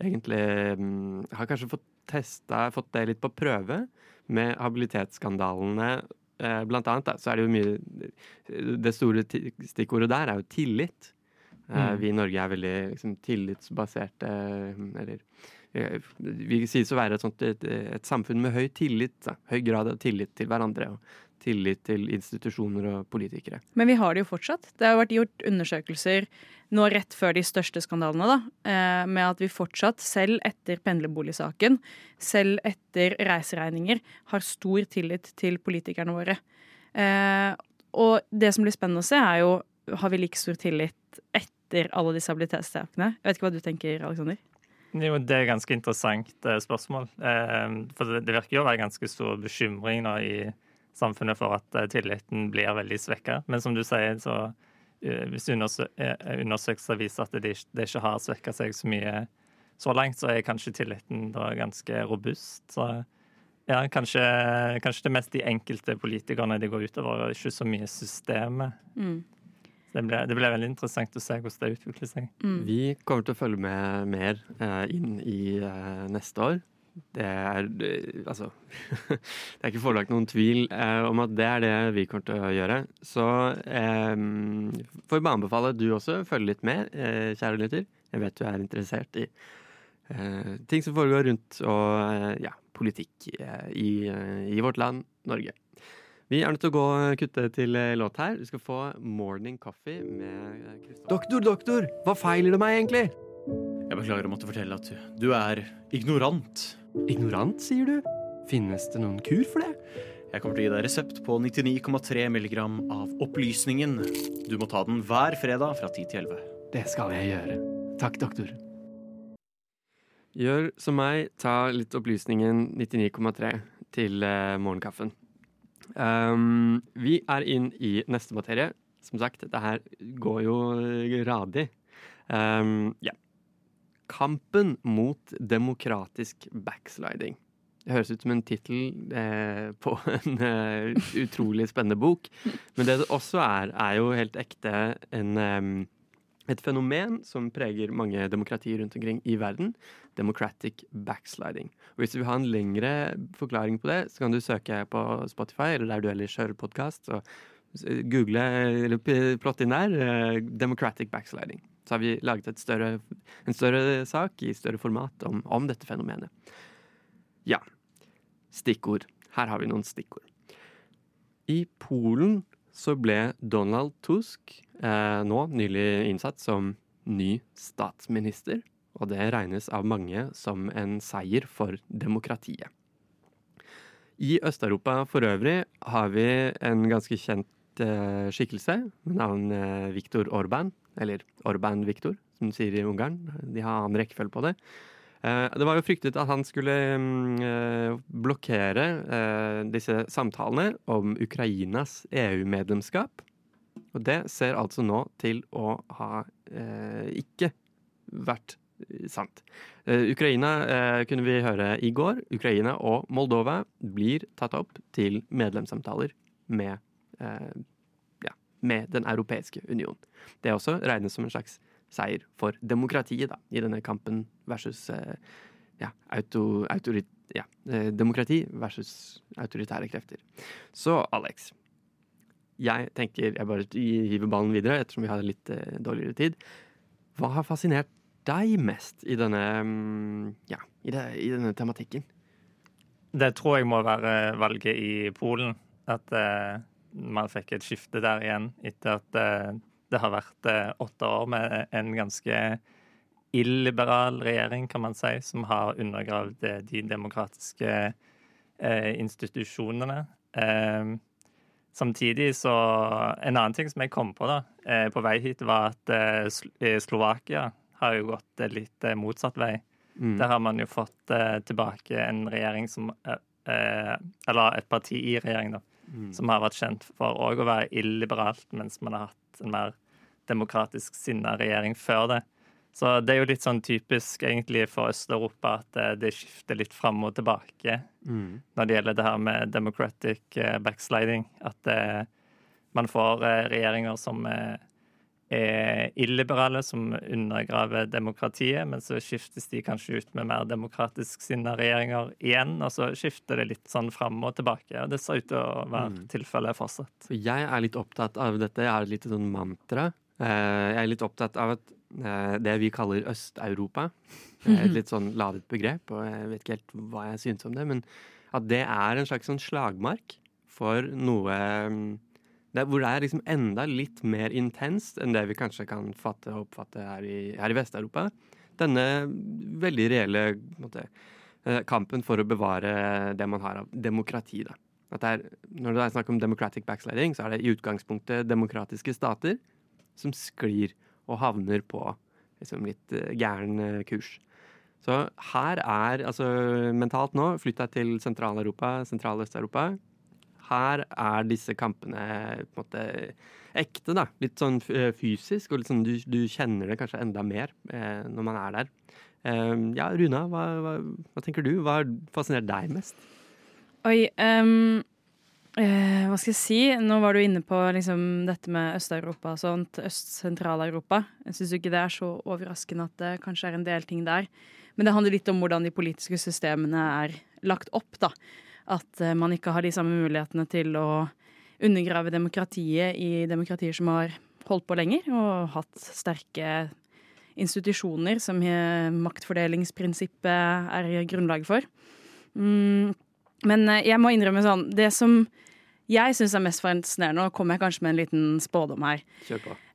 egentlig 0.01 0.41
mm, 0.79 1.25
har 1.31 1.49
kanskje 1.49 1.71
fått 1.71 1.85
testa, 2.09 2.67
fått 2.73 2.91
det 2.93 3.05
litt 3.11 3.21
på 3.23 3.31
prøve 3.33 3.85
med 4.27 4.55
habilitetsskandalene. 4.61 5.89
Eh, 6.37 6.61
blant 6.67 6.87
annet 6.91 7.07
da, 7.07 7.17
så 7.21 7.31
er 7.31 7.39
det 7.39 7.45
jo 7.45 7.53
mye 7.53 8.79
Det 8.83 8.91
store 8.91 9.23
stikkordet 9.23 10.09
der 10.11 10.33
er 10.33 10.41
jo 10.41 10.49
tillit. 10.51 11.11
Eh, 11.69 11.75
Mm. 11.75 11.99
Vi 11.99 12.09
i 12.09 12.13
Norge 12.13 12.41
er 12.41 12.49
veldig 12.51 12.73
liksom, 12.91 13.15
tillitsbaserte, 13.25 14.27
eller 15.01 15.17
eh, 15.73 15.95
Vi 16.19 16.59
sies 16.69 16.91
å 16.93 16.99
være 16.99 17.17
et, 17.17 17.23
sånt, 17.23 17.41
et, 17.41 17.63
et 17.65 18.05
samfunn 18.05 18.41
med 18.43 18.53
høy 18.53 18.67
tillit. 18.69 19.15
Da. 19.25 19.33
Høy 19.49 19.61
grad 19.65 19.89
av 19.89 19.97
tillit 19.97 20.35
til 20.37 20.51
hverandre. 20.51 20.91
Og 20.93 20.99
tillit 21.45 21.83
til 21.87 22.09
institusjoner 22.13 22.89
og 22.91 23.07
politikere. 23.13 23.61
Men 23.77 23.89
vi 23.91 23.97
har 23.99 24.15
det 24.15 24.25
jo 24.25 24.31
fortsatt. 24.33 24.73
Det 24.79 24.89
har 24.89 24.99
vært 24.99 25.13
gjort 25.15 25.45
undersøkelser 25.47 26.29
nå 26.73 26.87
rett 26.89 27.13
før 27.13 27.35
de 27.37 27.43
største 27.45 27.81
skandalene, 27.83 28.25
da, 28.25 28.37
eh, 28.69 29.05
med 29.05 29.25
at 29.27 29.41
vi 29.43 29.51
fortsatt, 29.51 30.01
selv 30.01 30.39
etter 30.45 30.81
pendlerboligsaken, 30.81 31.77
selv 32.17 32.59
etter 32.65 33.15
reiseregninger, 33.19 34.01
har 34.33 34.45
stor 34.45 34.87
tillit 34.89 35.31
til 35.37 35.59
politikerne 35.61 36.15
våre. 36.15 36.39
Eh, 36.95 37.53
og 37.93 38.21
det 38.31 38.53
som 38.53 38.65
blir 38.65 38.73
spennende 38.73 39.03
å 39.03 39.07
se, 39.07 39.15
er 39.15 39.43
jo 39.43 39.61
har 40.01 40.09
vi 40.09 40.17
like 40.17 40.37
stor 40.37 40.57
tillit 40.57 41.21
etter 41.33 41.89
alle 41.93 42.15
disse 42.15 42.31
habilitetssakene. 42.33 43.15
Jeg 43.21 43.23
vet 43.23 43.37
ikke 43.37 43.45
hva 43.45 43.53
du 43.53 43.61
tenker, 43.61 44.01
Aleksander? 44.01 44.37
Jo, 44.95 45.17
det 45.19 45.35
er 45.35 45.43
et 45.43 45.51
ganske 45.51 45.75
interessant 45.75 46.47
eh, 46.47 46.57
spørsmål. 46.63 47.07
For 47.19 48.09
det, 48.09 48.25
det 48.25 48.33
virker 48.33 48.57
jo 48.57 48.63
å 48.63 48.69
være 48.69 48.81
ganske 48.81 49.07
stor 49.11 49.37
bekymring 49.37 50.01
nå 50.07 50.17
i 50.23 50.37
samfunnet 50.95 51.37
for 51.39 51.57
at 51.57 51.75
eh, 51.75 51.87
tilliten 51.91 52.49
blir 52.53 52.71
veldig 52.77 52.99
svekka. 53.01 53.41
Men 53.51 53.61
som 53.63 53.75
du 53.75 53.83
sier, 53.83 54.15
så 54.23 54.35
eh, 55.01 55.25
hvis 55.31 55.49
undersø 55.53 55.87
eh, 55.99 56.15
undersøkelser 56.41 56.99
viser 57.01 57.27
at 57.27 57.35
det, 57.41 57.55
ikke- 57.57 58.01
har 58.03 58.19
svekka 58.23 58.53
seg 58.55 58.73
så 58.75 58.87
mye 58.91 59.27
så 59.77 59.91
langt, 59.91 60.15
så 60.21 60.29
er 60.31 60.41
kanskje 60.47 60.71
tilliten 60.77 61.31
da 61.35 61.49
ganske 61.59 62.05
robust. 62.07 62.63
Så 62.71 62.85
ja, 63.67 63.81
kanskje, 63.91 64.21
kanskje 64.79 65.03
det 65.03 65.09
er 65.09 65.15
mest 65.17 65.31
de 65.33 65.41
enkelte 65.43 65.95
politikerne 65.99 66.59
det 66.61 66.69
går 66.71 66.85
utover, 66.87 67.25
og 67.25 67.33
ikke 67.35 67.51
så 67.51 67.65
mye 67.67 67.87
systemet. 67.89 68.77
Mm. 68.95 69.17
Det 69.95 70.03
blir, 70.03 70.25
det 70.27 70.35
blir 70.35 70.51
veldig 70.51 70.67
interessant 70.73 71.15
å 71.15 71.21
se 71.23 71.37
hvordan 71.39 71.59
det 71.71 71.77
utvikler 71.79 72.07
seg. 72.11 72.25
Mm. 72.43 72.55
Vi 72.67 72.79
kommer 73.07 73.23
til 73.27 73.35
å 73.35 73.39
følge 73.39 73.59
med 73.63 74.07
mer 74.11 74.39
eh, 74.59 74.85
inn 74.95 75.19
i 75.23 75.57
eh, 75.63 76.05
neste 76.11 76.43
år. 76.43 76.57
Det 76.95 77.25
er 77.27 77.65
eh, 77.83 78.21
altså 78.23 78.47
Det 79.09 79.17
er 79.65 79.71
ikke 79.71 79.83
forelagt 79.83 80.13
noen 80.13 80.27
tvil 80.29 80.65
eh, 80.71 81.03
om 81.07 81.19
at 81.25 81.33
det 81.35 81.47
er 81.49 81.63
det 81.63 81.73
vi 81.97 82.05
kommer 82.07 82.27
til 82.29 82.39
å 82.39 82.53
gjøre. 82.55 82.79
Så 83.03 83.25
eh, 83.67 84.15
får 84.15 85.19
vi 85.19 85.25
bare 85.27 85.35
anbefale 85.41 85.73
at 85.73 85.81
du 85.81 85.89
også 85.95 86.21
følger 86.27 86.53
litt 86.53 86.63
med, 86.67 86.95
eh, 86.95 87.33
kjære 87.35 87.61
lytter. 87.65 87.85
Jeg 88.15 88.23
vet 88.23 88.39
du 88.39 88.45
er 88.47 88.63
interessert 88.63 89.19
i 89.19 89.25
eh, 89.27 90.53
ting 90.71 90.85
som 90.85 90.95
foregår 90.95 91.27
rundt 91.27 91.59
og 91.67 91.83
eh, 92.05 92.31
ja, 92.47 92.53
politikk 92.75 93.27
eh, 93.35 93.67
i, 93.75 93.91
eh, 94.11 94.47
i 94.55 94.63
vårt 94.63 94.79
land, 94.79 95.03
Norge. 95.27 95.51
Vi 96.31 96.39
er 96.41 96.55
nødt 96.55 96.63
til 96.63 96.71
å 96.71 96.73
gå 96.73 96.85
og 96.89 97.19
kutte 97.21 97.43
til 97.53 97.75
låt 97.99 98.15
her. 98.17 98.39
Vi 98.39 98.47
skal 98.49 98.63
få 98.63 98.79
Morning 98.97 99.59
Coffee 99.61 99.99
med 100.01 100.79
Kristoffer. 100.81 101.11
Doktor, 101.11 101.43
doktor! 101.51 101.89
Hva 102.07 102.15
feiler 102.17 102.55
det 102.55 102.61
meg 102.63 102.79
egentlig? 102.79 103.03
Jeg 103.91 103.99
beklager 103.99 104.25
å 104.25 104.31
måtte 104.31 104.49
fortelle 104.49 104.79
at 104.79 104.89
du 105.21 105.27
er 105.37 105.61
ignorant. 105.93 106.63
Ignorant, 107.03 107.59
sier 107.59 107.89
du? 107.89 108.05
Finnes 108.47 108.85
det 108.93 109.01
noen 109.03 109.17
kur 109.19 109.41
for 109.51 109.59
det? 109.59 109.73
Jeg 110.31 110.41
kommer 110.41 110.55
til 110.55 110.63
å 110.63 110.65
gi 110.65 110.71
deg 110.71 110.83
resept 110.85 111.17
på 111.25 111.35
99,3 111.43 112.29
milligram 112.31 112.77
av 112.87 113.11
opplysningen. 113.23 113.97
Du 114.47 114.55
må 114.55 114.67
ta 114.71 114.85
den 114.87 115.01
hver 115.03 115.35
fredag 115.41 115.75
fra 115.81 115.89
10 115.91 116.07
til 116.13 116.21
11. 116.23 116.45
Det 116.71 116.85
skal 116.91 117.11
jeg 117.11 117.33
gjøre. 117.33 117.57
Takk, 117.99 118.19
doktor. 118.23 118.53
Gjør 120.39 120.69
som 120.79 120.95
meg, 120.99 121.33
ta 121.39 121.67
litt 121.75 121.99
opplysningen 121.99 122.63
99,3 122.79 123.51
til 123.95 124.23
eh, 124.23 124.55
morgenkaffen. 124.63 125.11
Um, 125.99 126.79
vi 126.95 127.19
er 127.27 127.43
inn 127.43 127.73
i 127.83 127.97
neste 128.07 128.39
materie. 128.39 128.71
Som 129.03 129.19
sagt, 129.19 129.43
dette 129.43 129.61
her 129.67 129.83
går 129.99 130.41
jo 130.47 130.57
radig. 131.27 131.67
Um, 132.31 132.95
ja. 133.03 133.11
Kampen 134.11 134.75
mot 134.83 135.33
demokratisk 135.39 136.47
backsliding. 136.51 137.37
Det 137.85 137.93
høres 137.93 138.09
ut 138.09 138.23
som 138.23 138.33
en 138.33 138.45
tittel 138.45 139.11
eh, 139.13 139.67
på 139.77 139.93
en 140.09 140.39
eh, 140.41 141.11
utrolig 141.21 141.67
spennende 141.69 141.97
bok. 142.01 142.31
Men 142.77 142.87
det 142.87 142.97
det 143.03 143.11
også 143.13 143.41
er, 143.43 143.73
er 143.77 143.99
jo 143.99 144.07
helt 144.17 144.39
ekte 144.41 144.71
en, 145.13 145.35
em, 145.37 145.69
et 146.49 146.61
fenomen 146.65 147.19
som 147.25 147.51
preger 147.53 147.93
mange 147.93 148.25
demokratier 148.33 148.81
rundt 148.81 148.97
omkring 148.97 149.21
i 149.21 149.37
verden. 149.37 149.75
Democratic 150.17 150.81
backsliding. 150.89 151.69
Og 151.93 152.03
hvis 152.03 152.15
du 152.15 152.19
vil 152.19 152.29
ha 152.31 152.39
en 152.39 152.49
lengre 152.49 152.95
forklaring 153.37 153.77
på 153.81 153.91
det, 153.91 153.99
så 154.13 154.25
kan 154.25 154.33
du 154.33 154.41
søke 154.41 154.81
på 154.89 155.05
Spotify 155.29 155.75
eller 155.75 155.93
der 155.93 156.01
du 156.01 156.09
ellers 156.09 156.39
hører 156.41 156.57
podkast. 156.57 157.13
Google 158.09 158.41
eller 158.87 159.37
plott 159.37 159.61
inn 159.61 159.75
der 159.75 159.93
eh, 159.93 160.41
'democratic 160.41 161.13
backsliding'. 161.13 161.61
Så 161.85 161.95
har 161.95 162.01
vi 162.01 162.15
laget 162.25 162.49
et 162.49 162.61
større, 162.61 162.95
en 163.45 163.57
større 163.57 164.03
sak 164.09 164.41
i 164.43 164.53
større 164.57 164.81
format 164.81 165.25
om, 165.29 165.43
om 165.45 165.67
dette 165.69 165.87
fenomenet. 165.87 166.33
Ja. 167.45 167.61
Stikkord. 168.49 169.05
Her 169.35 169.51
har 169.51 169.61
vi 169.61 169.69
noen 169.69 169.85
stikkord. 169.85 170.25
I 171.51 171.65
Polen 171.79 172.39
så 172.75 172.95
ble 172.99 173.35
Donald 173.39 173.93
Tusk 174.03 174.57
eh, 174.81 175.21
nå 175.27 175.45
nylig 175.53 176.09
innsatt 176.09 176.41
som 176.41 176.73
ny 177.05 177.37
statsminister. 177.55 178.63
Og 178.95 179.11
det 179.11 179.27
regnes 179.35 179.67
av 179.75 179.85
mange 179.87 180.29
som 180.35 180.69
en 180.71 180.97
seier 181.03 181.45
for 181.51 181.75
demokratiet. 181.87 182.71
I 184.15 184.37
Øst-Europa 184.39 185.01
for 185.11 185.27
øvrig 185.27 185.65
har 185.83 186.11
vi 186.13 186.27
en 186.63 186.85
ganske 186.87 187.17
kjent 187.19 187.83
eh, 187.83 188.31
skikkelse 188.31 188.77
med 189.03 189.17
navn 189.19 189.51
eh, 189.51 189.91
Viktor 189.95 190.31
Orban. 190.31 190.71
Eller 191.01 191.23
Orban-Viktor, 191.47 192.15
som 192.37 192.51
de 192.51 192.55
sier 192.55 192.75
i 192.75 192.83
Ungarn. 192.85 193.19
De 193.43 193.63
har 193.63 193.83
annen 193.83 193.99
rekkefølge 193.99 194.33
på 194.33 194.45
det. 194.47 194.55
Eh, 195.25 195.47
det 195.57 195.65
var 195.65 195.79
jo 195.79 195.85
fryktet 195.85 196.17
at 196.19 196.29
han 196.29 196.43
skulle 196.45 196.73
mm, 197.01 197.37
eh, 197.41 197.95
blokkere 198.25 198.85
eh, 199.17 199.61
disse 199.73 200.03
samtalene 200.11 200.75
om 200.91 201.15
Ukrainas 201.21 202.03
EU-medlemskap. 202.11 203.23
Og 203.95 204.03
det 204.05 204.25
ser 204.31 204.57
altså 204.59 204.83
nå 204.85 205.05
til 205.19 205.41
å 205.55 205.75
ha 205.97 206.23
ikke 207.15 207.49
vært 208.27 208.55
sant. 209.11 209.41
Ukraina 209.87 210.51
kunne 211.07 211.23
vi 211.23 211.35
høre 211.43 211.67
i 211.83 211.91
går. 211.95 212.21
Ukraina 212.35 212.77
og 212.79 213.07
Moldova 213.11 213.61
blir 213.79 214.23
tatt 214.39 214.55
opp 214.55 214.79
til 214.95 215.21
medlemssamtaler 215.27 216.11
med, 216.47 216.79
ja, 217.19 217.35
med 218.65 218.91
Den 218.93 219.05
europeiske 219.07 219.61
union. 219.69 219.97
Det 220.43 220.53
også 220.53 220.79
regnes 220.81 221.13
som 221.15 221.25
en 221.25 221.33
slags 221.33 221.59
seier 221.93 222.25
for 222.39 222.57
demokratiet 222.61 223.29
da, 223.31 223.37
i 223.53 223.61
denne 223.63 223.81
kampen 223.85 224.25
versus 224.49 224.87
eh, 224.89 225.15
ja, 225.81 225.91
auto, 226.15 226.65
autorit, 226.71 227.07
ja, 227.35 227.45
eh, 227.69 227.91
demokrati 227.93 228.43
versus 228.51 229.21
autoritære 229.37 229.89
krefter. 229.91 230.21
Så 230.73 231.03
Alex, 231.15 231.51
jeg 232.61 232.89
tenker 232.95 233.35
jeg 233.35 233.47
bare 233.47 233.67
hiver 233.75 234.31
ballen 234.31 234.55
videre 234.55 234.79
ettersom 234.81 235.05
vi 235.05 235.11
har 235.11 235.23
litt 235.25 235.51
eh, 235.53 235.77
dårligere 235.83 236.17
tid. 236.17 236.39
Hva 237.19 237.31
har 237.37 237.47
fascinert 237.47 237.91
deg 238.25 238.57
mest 238.59 239.05
i 239.05 239.17
denne, 239.19 239.43
mm, 239.63 240.29
ja, 240.51 240.59
i, 240.83 240.93
det, 240.95 241.05
i 241.21 241.29
denne 241.33 241.53
tematikken? 241.57 242.05
Det 243.15 243.31
tror 243.37 243.59
jeg 243.59 243.67
må 243.69 243.79
være 243.85 244.35
valget 244.39 244.75
i 244.75 244.93
Polen. 245.15 245.53
At 245.87 246.11
eh, 246.15 246.63
man 246.95 247.29
fikk 247.31 247.55
et 247.55 247.65
skifte 247.65 248.01
der 248.03 248.23
igjen 248.23 248.51
etter 248.63 248.99
at 248.99 249.17
eh, 249.19 249.55
det 249.91 250.01
har 250.01 250.13
vært 250.13 250.49
eh, 250.49 250.71
åtte 250.81 251.07
år 251.07 251.27
med 251.31 251.75
en 251.75 251.91
ganske 251.95 252.39
illiberal 253.35 254.21
regjering, 254.23 254.67
kan 254.71 254.85
man 254.85 254.95
si, 254.97 255.17
som 255.21 255.45
har 255.49 255.79
undergravd 255.81 256.47
eh, 256.47 256.61
de 256.65 256.85
demokratiske 256.89 257.93
institusjonene. 258.55 260.05
Eh, 260.39 260.93
samtidig 261.75 262.29
så 262.39 262.53
En 263.19 263.35
annen 263.35 263.53
ting 263.53 263.67
som 263.69 263.81
jeg 263.83 263.91
kom 263.91 264.13
på 264.15 264.29
da, 264.29 264.37
på 264.93 265.01
vei 265.03 265.17
hit, 265.19 265.41
var 265.43 265.73
at 265.73 266.31
Sl 266.31 266.47
Slovakia 266.79 267.49
har 267.81 267.97
jo 267.97 268.13
gått 268.13 268.45
litt 268.53 268.87
motsatt 268.95 269.35
vei. 269.35 269.57
Mm. 269.99 270.15
Der 270.21 270.31
har 270.31 270.39
man 270.39 270.59
jo 270.63 270.69
fått 270.71 271.11
tilbake 271.43 271.99
en 271.99 272.29
regjering 272.31 272.69
som 272.71 272.93
Eller 273.03 274.57
et 274.57 274.69
parti 274.69 274.95
i 274.95 275.19
regjering, 275.19 275.51
da. 275.57 275.61
Mm. 275.87 276.13
Som 276.13 276.29
har 276.31 276.41
vært 276.43 276.57
kjent 276.57 276.85
for 276.97 277.17
òg 277.21 277.41
å 277.41 277.49
være 277.49 277.69
illiberalt, 277.71 278.47
mens 278.57 278.79
man 278.81 278.97
har 278.97 279.11
hatt 279.11 279.43
en 279.43 279.51
mer 279.53 279.75
demokratisk 280.29 280.95
sinna 280.97 281.35
regjering 281.37 281.75
før 281.77 282.07
det. 282.09 282.21
Så 282.75 282.97
det 282.99 283.13
er 283.13 283.21
jo 283.21 283.27
litt 283.29 283.45
sånn 283.45 283.61
typisk 283.63 284.25
egentlig 284.27 284.65
for 284.67 284.91
Øst-Europa 284.91 285.53
at 285.61 285.67
det, 285.77 285.85
det 286.01 286.11
skifter 286.17 286.57
litt 286.59 286.73
fram 286.75 287.03
og 287.07 287.15
tilbake 287.15 287.81
Mm. 288.05 288.41
når 288.53 288.65
det 288.65 288.73
gjelder 288.75 288.93
det 288.93 289.03
her 289.03 289.17
med 289.17 289.49
democratic 289.49 290.37
eh, 290.37 290.59
backsliding. 290.61 291.23
At 291.41 291.55
det, 291.65 292.05
man 292.77 292.85
får 292.87 293.23
eh, 293.25 293.47
regjeringer 293.49 293.95
som 293.97 294.25
eh, 294.29 294.59
er 295.33 295.89
illiberale, 295.97 296.61
som 296.63 296.91
undergraver 296.93 297.87
demokratiet, 297.89 298.67
men 298.69 298.79
så 298.83 298.99
skiftes 299.01 299.47
de 299.49 299.61
kanskje 299.65 299.97
ut 299.97 300.11
med 300.13 300.27
mer 300.29 300.45
demokratisk 300.45 301.21
sinna 301.25 301.55
regjeringer 301.57 302.11
igjen, 302.19 302.57
og 302.61 302.69
så 302.71 302.91
skifter 302.95 303.41
det 303.41 303.47
litt 303.55 303.65
sånn 303.71 303.89
fram 303.91 304.21
og 304.23 304.35
tilbake. 304.37 304.75
Og 304.83 304.89
det 304.93 304.99
ser 305.01 305.17
ut 305.23 305.27
til 305.31 305.37
å 305.41 305.65
være 305.71 305.89
Mm. 305.95 306.07
tilfellet 306.07 306.55
fortsatt. 306.55 307.09
Jeg 307.09 307.47
er 307.49 307.61
litt 307.61 307.75
opptatt 307.75 308.17
av 308.17 308.37
dette. 308.39 308.61
Jeg 308.61 308.71
har 308.71 308.81
et 308.83 308.89
lite 308.89 309.09
sånn 309.09 309.31
mantra. 309.31 309.93
Eh, 310.19 310.25
Jeg 310.75 310.77
er 310.83 310.87
litt 310.87 311.01
opptatt 311.01 311.35
av 311.37 311.51
at 311.57 311.59
eh, 312.03 312.37
det 312.39 312.59
vi 312.59 312.69
kaller 312.69 313.03
Øst-Europa 313.09 313.89
et 314.45 314.71
litt 314.71 314.87
sånn 314.87 315.13
ladet 315.15 315.47
begrep, 315.49 315.89
og 315.91 316.05
jeg 316.05 316.29
vet 316.29 316.41
ikke 316.43 316.53
helt 316.59 316.91
hva 316.91 317.11
jeg 317.11 317.19
synes 317.19 317.45
om 317.45 317.53
det, 317.55 317.65
men 317.67 317.83
at 318.33 318.47
det 318.47 318.61
er 318.61 318.97
en 318.97 319.05
slags 319.05 319.25
sånn 319.25 319.39
slagmark 319.41 320.17
for 320.47 320.81
noe 320.83 321.31
mm, 321.69 321.99
det, 322.55 322.63
Hvor 322.69 322.83
det 322.83 322.89
er 322.89 323.03
liksom 323.03 323.23
enda 323.27 323.65
litt 323.67 324.01
mer 324.07 324.33
intenst 324.35 324.99
enn 325.03 325.15
det 325.15 325.25
vi 325.29 325.37
kanskje 325.37 325.67
kan 325.69 325.91
fatte 325.99 326.31
og 326.33 326.45
oppfatte 326.45 326.85
her 326.85 327.03
i, 327.03 327.19
her 327.35 327.51
i 327.51 327.57
Vest-Europa. 327.57 328.07
Denne 328.59 328.85
veldig 329.61 329.87
reelle 329.91 330.23
måte, 330.61 330.85
eh, 331.43 331.61
kampen 331.67 332.05
for 332.05 332.21
å 332.21 332.27
bevare 332.27 333.15
det 333.17 333.27
man 333.27 333.43
har 333.43 333.63
av 333.63 333.67
demokrati. 333.71 334.45
da. 334.47 334.55
Det 334.95 335.03
er, 335.03 335.23
når 335.51 335.75
det 335.75 335.83
er 335.83 335.93
snakk 335.97 336.09
om 336.09 336.19
democratic 336.21 336.65
backsliding, 336.65 337.15
så 337.15 337.25
er 337.25 337.35
det 337.35 337.43
i 337.43 337.51
utgangspunktet 337.51 338.29
demokratiske 338.29 338.93
stater 338.95 339.35
som 339.99 340.13
sklir 340.15 340.71
og 341.09 341.19
havner 341.19 341.63
på 341.67 341.81
liksom 342.39 342.65
litt 342.67 342.95
eh, 342.95 343.11
gæren 343.15 343.59
eh, 343.59 343.83
kurs. 343.87 344.15
Så 344.85 345.07
her 345.33 345.59
er 345.59 346.05
altså 346.05 346.27
mentalt 346.77 347.15
nå, 347.17 347.33
flytt 347.41 347.57
deg 347.63 347.71
til 347.73 347.95
Sentral-Europa, 348.03 348.83
Sentral-Øst-Europa. 348.85 349.71
Her 350.49 350.85
er 350.89 351.27
disse 351.29 351.55
kampene 351.57 352.05
på 352.53 352.61
en 352.61 352.63
måte 352.63 352.85
ekte, 353.55 353.95
da. 353.95 354.07
Litt 354.23 354.41
sånn 354.41 354.59
eh, 354.73 354.91
fysisk, 354.95 355.51
og 355.51 355.61
litt 355.61 355.71
sånn, 355.71 355.83
du, 355.85 355.95
du 356.11 356.25
kjenner 356.31 356.71
det 356.71 356.79
kanskje 356.81 357.01
enda 357.03 357.23
mer 357.25 357.53
eh, 357.71 358.03
når 358.11 358.27
man 358.27 358.39
er 358.41 358.57
der. 358.57 358.73
Eh, 359.25 359.53
ja, 359.77 359.91
Runa, 359.95 360.25
hva, 360.31 360.47
hva, 360.63 360.73
hva 361.13 361.23
tenker 361.25 361.45
du? 361.45 361.55
Hva 361.63 361.79
har 361.79 361.87
fascinert 362.15 362.49
deg 362.49 362.73
mest? 362.75 362.99
Oi, 363.85 364.07
um, 364.17 364.81
eh, 365.61 366.05
hva 366.09 366.17
skal 366.19 366.31
jeg 366.33 366.39
si? 366.39 366.59
Nå 366.81 366.99
var 367.03 367.15
du 367.15 367.21
inne 367.21 367.43
på 367.45 367.59
liksom, 367.77 368.25
dette 368.29 368.51
med 368.53 368.79
Øst-Europa 368.79 369.35
og 369.35 369.41
sånt. 369.41 369.81
Øst-Sentral-Europa. 369.81 371.03
Jeg 371.29 371.39
syns 371.39 371.55
ikke 371.57 371.73
det 371.73 371.83
er 371.83 371.93
så 371.93 372.15
overraskende 372.25 372.89
at 372.89 373.03
det 373.03 373.13
kanskje 373.25 373.51
er 373.51 373.59
en 373.59 373.67
del 373.67 373.85
ting 373.87 374.03
der. 374.07 374.27
Men 374.75 374.89
det 374.89 374.95
handler 374.95 375.15
litt 375.15 375.29
om 375.31 375.37
hvordan 375.39 375.63
de 375.63 375.71
politiske 375.71 376.19
systemene 376.19 376.81
er 377.05 377.15
lagt 377.45 377.69
opp, 377.77 378.01
da. 378.01 378.09
At 378.65 379.01
eh, 379.03 379.13
man 379.17 379.33
ikke 379.35 379.53
har 379.53 379.65
de 379.65 379.73
samme 379.73 379.93
mulighetene 379.93 380.47
til 380.49 380.73
å 380.79 381.05
undergrave 381.65 382.13
demokratiet 382.13 382.97
i 382.97 383.25
demokratier 383.29 383.75
som 383.75 383.91
har 383.93 384.15
holdt 384.49 384.65
på 384.67 384.77
lenger 384.77 385.07
og 385.13 385.53
hatt 385.53 385.85
sterke 385.85 386.67
institusjoner 387.39 388.19
som 388.23 388.41
eh, 388.41 388.89
maktfordelingsprinsippet 388.93 390.25
er 390.79 391.07
grunnlag 391.09 391.45
for. 391.47 391.65
Mm, 392.33 392.95
men 393.45 393.67
eh, 393.69 393.85
jeg 393.91 394.01
må 394.01 394.11
innrømme 394.11 394.43
sånn 394.43 394.67
Det 394.75 394.89
som 394.93 395.23
jeg 395.91 396.17
syns 396.17 396.33
er 396.33 396.41
mest 396.41 396.63
fascinerende, 396.65 397.27
og 397.27 397.35
kommer 397.37 397.55
jeg 397.55 397.61
kanskje 397.67 397.85
med 397.85 397.91
en 397.93 397.99
liten 397.99 398.23
spådom 398.41 398.81
her, 398.87 399.03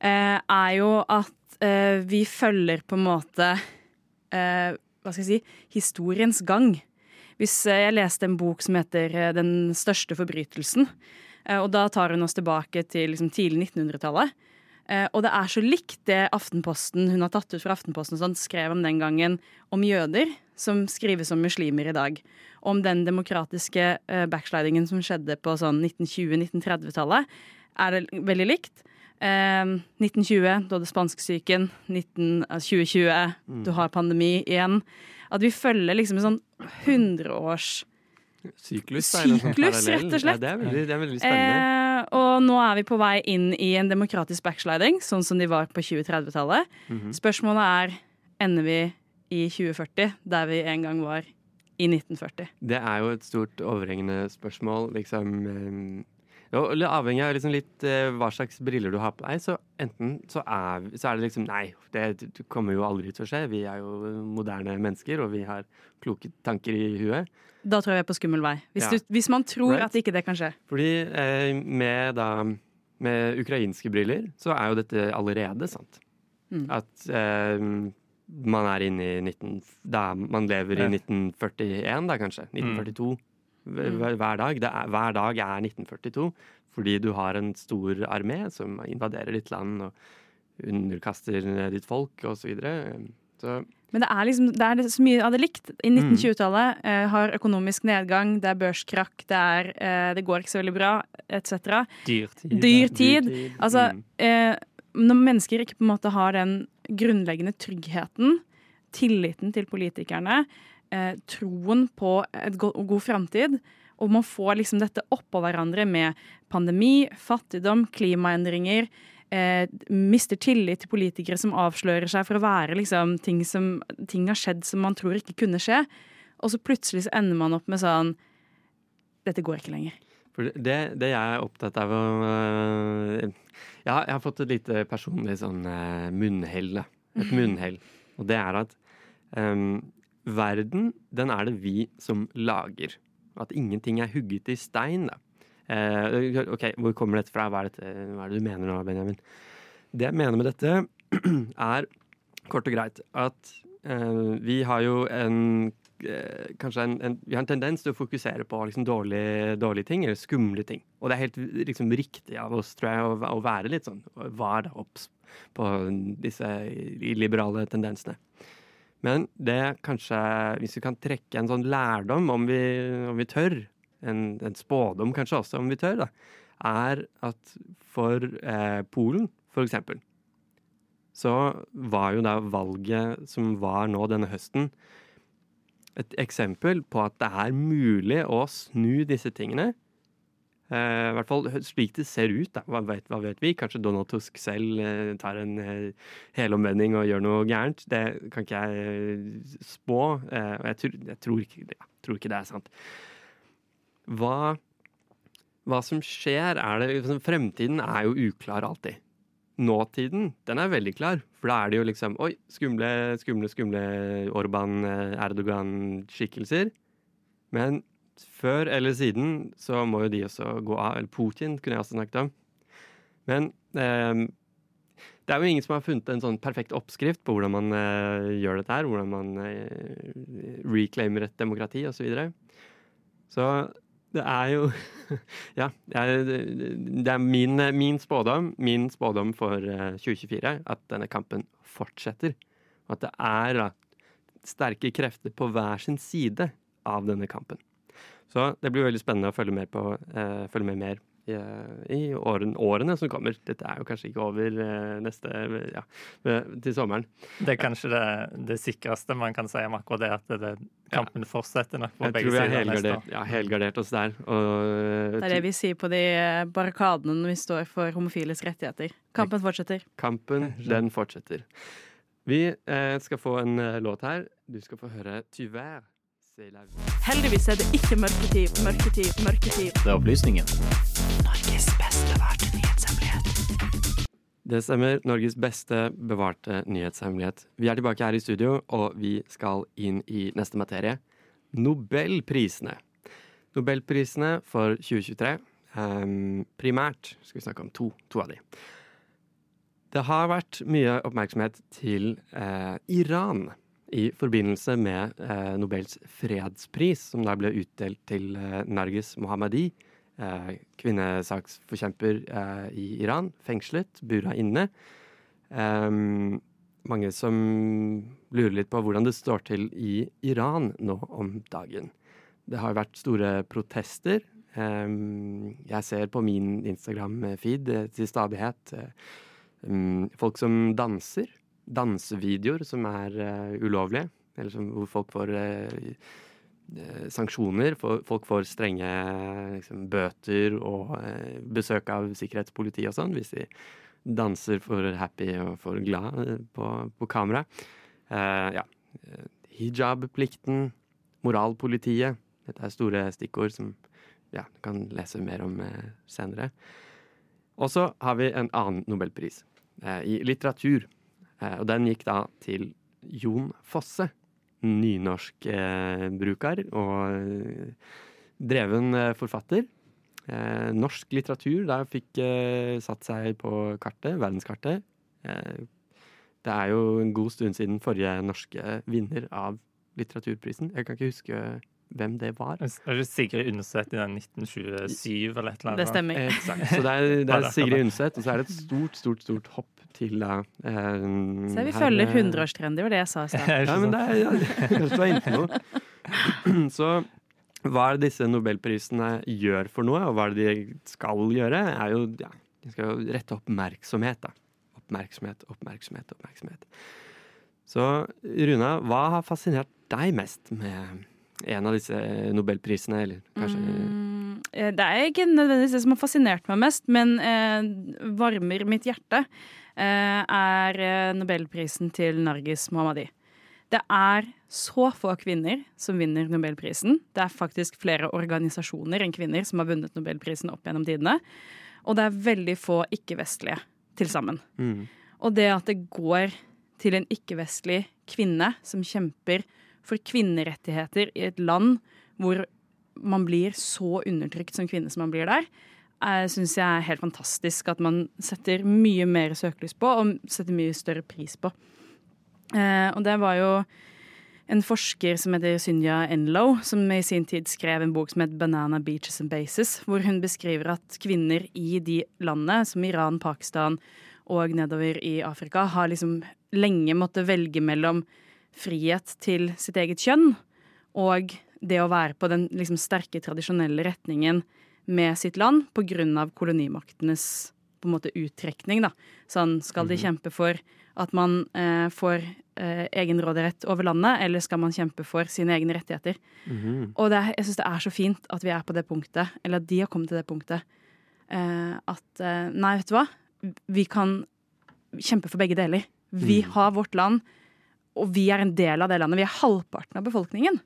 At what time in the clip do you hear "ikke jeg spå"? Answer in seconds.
198.47-200.01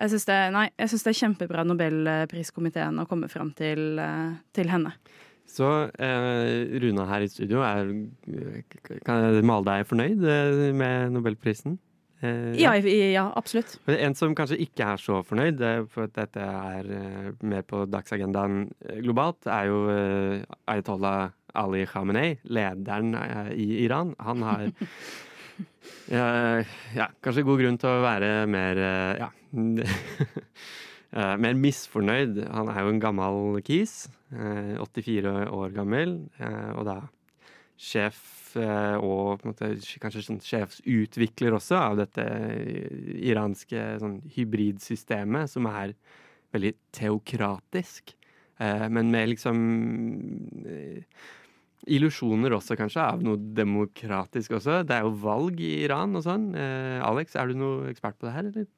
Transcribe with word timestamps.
Jeg 0.00 0.12
syns 0.14 0.24
det, 0.30 0.38
nei, 0.54 0.66
jeg 0.80 0.90
synes 0.90 1.04
det 1.04 1.10
er 1.12 1.18
kjempebra 1.18 1.64
Nobelpriskomiteen 1.68 3.02
å 3.02 3.08
komme 3.08 3.28
fram 3.28 3.50
til, 3.56 3.98
eh, 4.00 4.38
til 4.56 4.70
henne. 4.72 4.94
Så 5.50 5.66
eh, 5.98 6.78
Runa 6.80 7.04
her 7.10 7.26
i 7.26 7.28
studio, 7.28 7.60
er, 7.66 7.90
kan 9.04 9.26
jeg 9.26 9.46
male 9.46 9.66
deg 9.66 9.86
fornøyd 9.90 10.24
eh, 10.24 10.66
med 10.76 11.12
nobelprisen? 11.16 11.76
Eh, 12.22 12.54
Ja, 12.60 12.72
Ja, 12.78 13.10
ja 13.10 13.26
absolutt. 13.36 13.76
En 13.90 14.14
som 14.16 14.34
kanskje 14.38 14.60
ikke 14.64 14.92
er 14.94 15.02
så 15.02 15.20
fornøyd, 15.26 15.60
for 15.92 16.06
at 16.06 16.16
dette 16.16 16.44
er 16.44 16.90
eh, 16.96 17.30
mer 17.42 17.66
på 17.66 17.82
dagsagendaen 17.90 18.70
globalt, 19.02 19.44
er 19.50 19.68
jo 19.68 19.82
eh, 19.92 20.44
Ayatollah 20.70 21.32
Ali 21.60 21.82
Khamenei, 21.84 22.38
lederen 22.46 23.16
i 23.52 23.82
Iran. 23.84 24.14
Han 24.22 24.46
har 24.46 24.68
ja, 26.16 26.26
ja, 26.96 27.06
kanskje 27.24 27.46
god 27.46 27.62
grunn 27.62 27.78
til 27.80 27.90
å 27.92 28.02
være 28.04 28.32
mer 28.50 28.80
eh, 28.80 29.20
ja, 29.20 29.30
eh, 31.16 31.36
mer 31.44 31.56
misfornøyd. 31.58 32.42
Han 32.50 32.72
er 32.72 32.84
jo 32.84 32.92
en 32.94 33.02
gammel 33.02 33.62
kis, 33.66 34.04
eh, 34.34 34.76
84 34.80 35.48
år 35.54 35.74
gammel, 35.76 36.20
eh, 36.40 36.70
og 36.74 36.86
da 36.88 37.00
sjef 37.80 38.56
eh, 38.60 38.96
og 39.00 39.44
måte, 39.48 39.72
kanskje 40.02 40.24
sånn 40.26 40.40
sjefsutvikler 40.44 41.56
også 41.56 41.78
av 41.80 42.00
dette 42.02 42.24
iranske 43.30 43.84
sånn 44.02 44.18
hybridsystemet, 44.34 45.52
som 45.52 45.68
er 45.70 45.94
veldig 46.54 46.74
teokratisk. 46.96 48.14
Eh, 48.60 48.86
men 48.92 49.12
med 49.14 49.30
liksom 49.32 49.60
eh, 50.68 51.04
illusjoner 51.88 52.54
også, 52.56 52.76
kanskje, 52.78 53.04
av 53.14 53.22
noe 53.24 53.40
demokratisk 53.56 54.58
også. 54.58 54.82
Det 54.86 54.98
er 54.98 55.06
jo 55.06 55.14
valg 55.22 55.60
i 55.64 55.72
Iran 55.84 56.18
og 56.18 56.26
sånn. 56.26 56.50
Eh, 56.58 56.98
Alex, 57.06 57.36
er 57.38 57.50
du 57.50 57.60
noe 57.60 57.90
ekspert 57.92 58.18
på 58.20 58.28
det 58.28 58.34
her, 58.36 58.50
eller? 58.50 58.68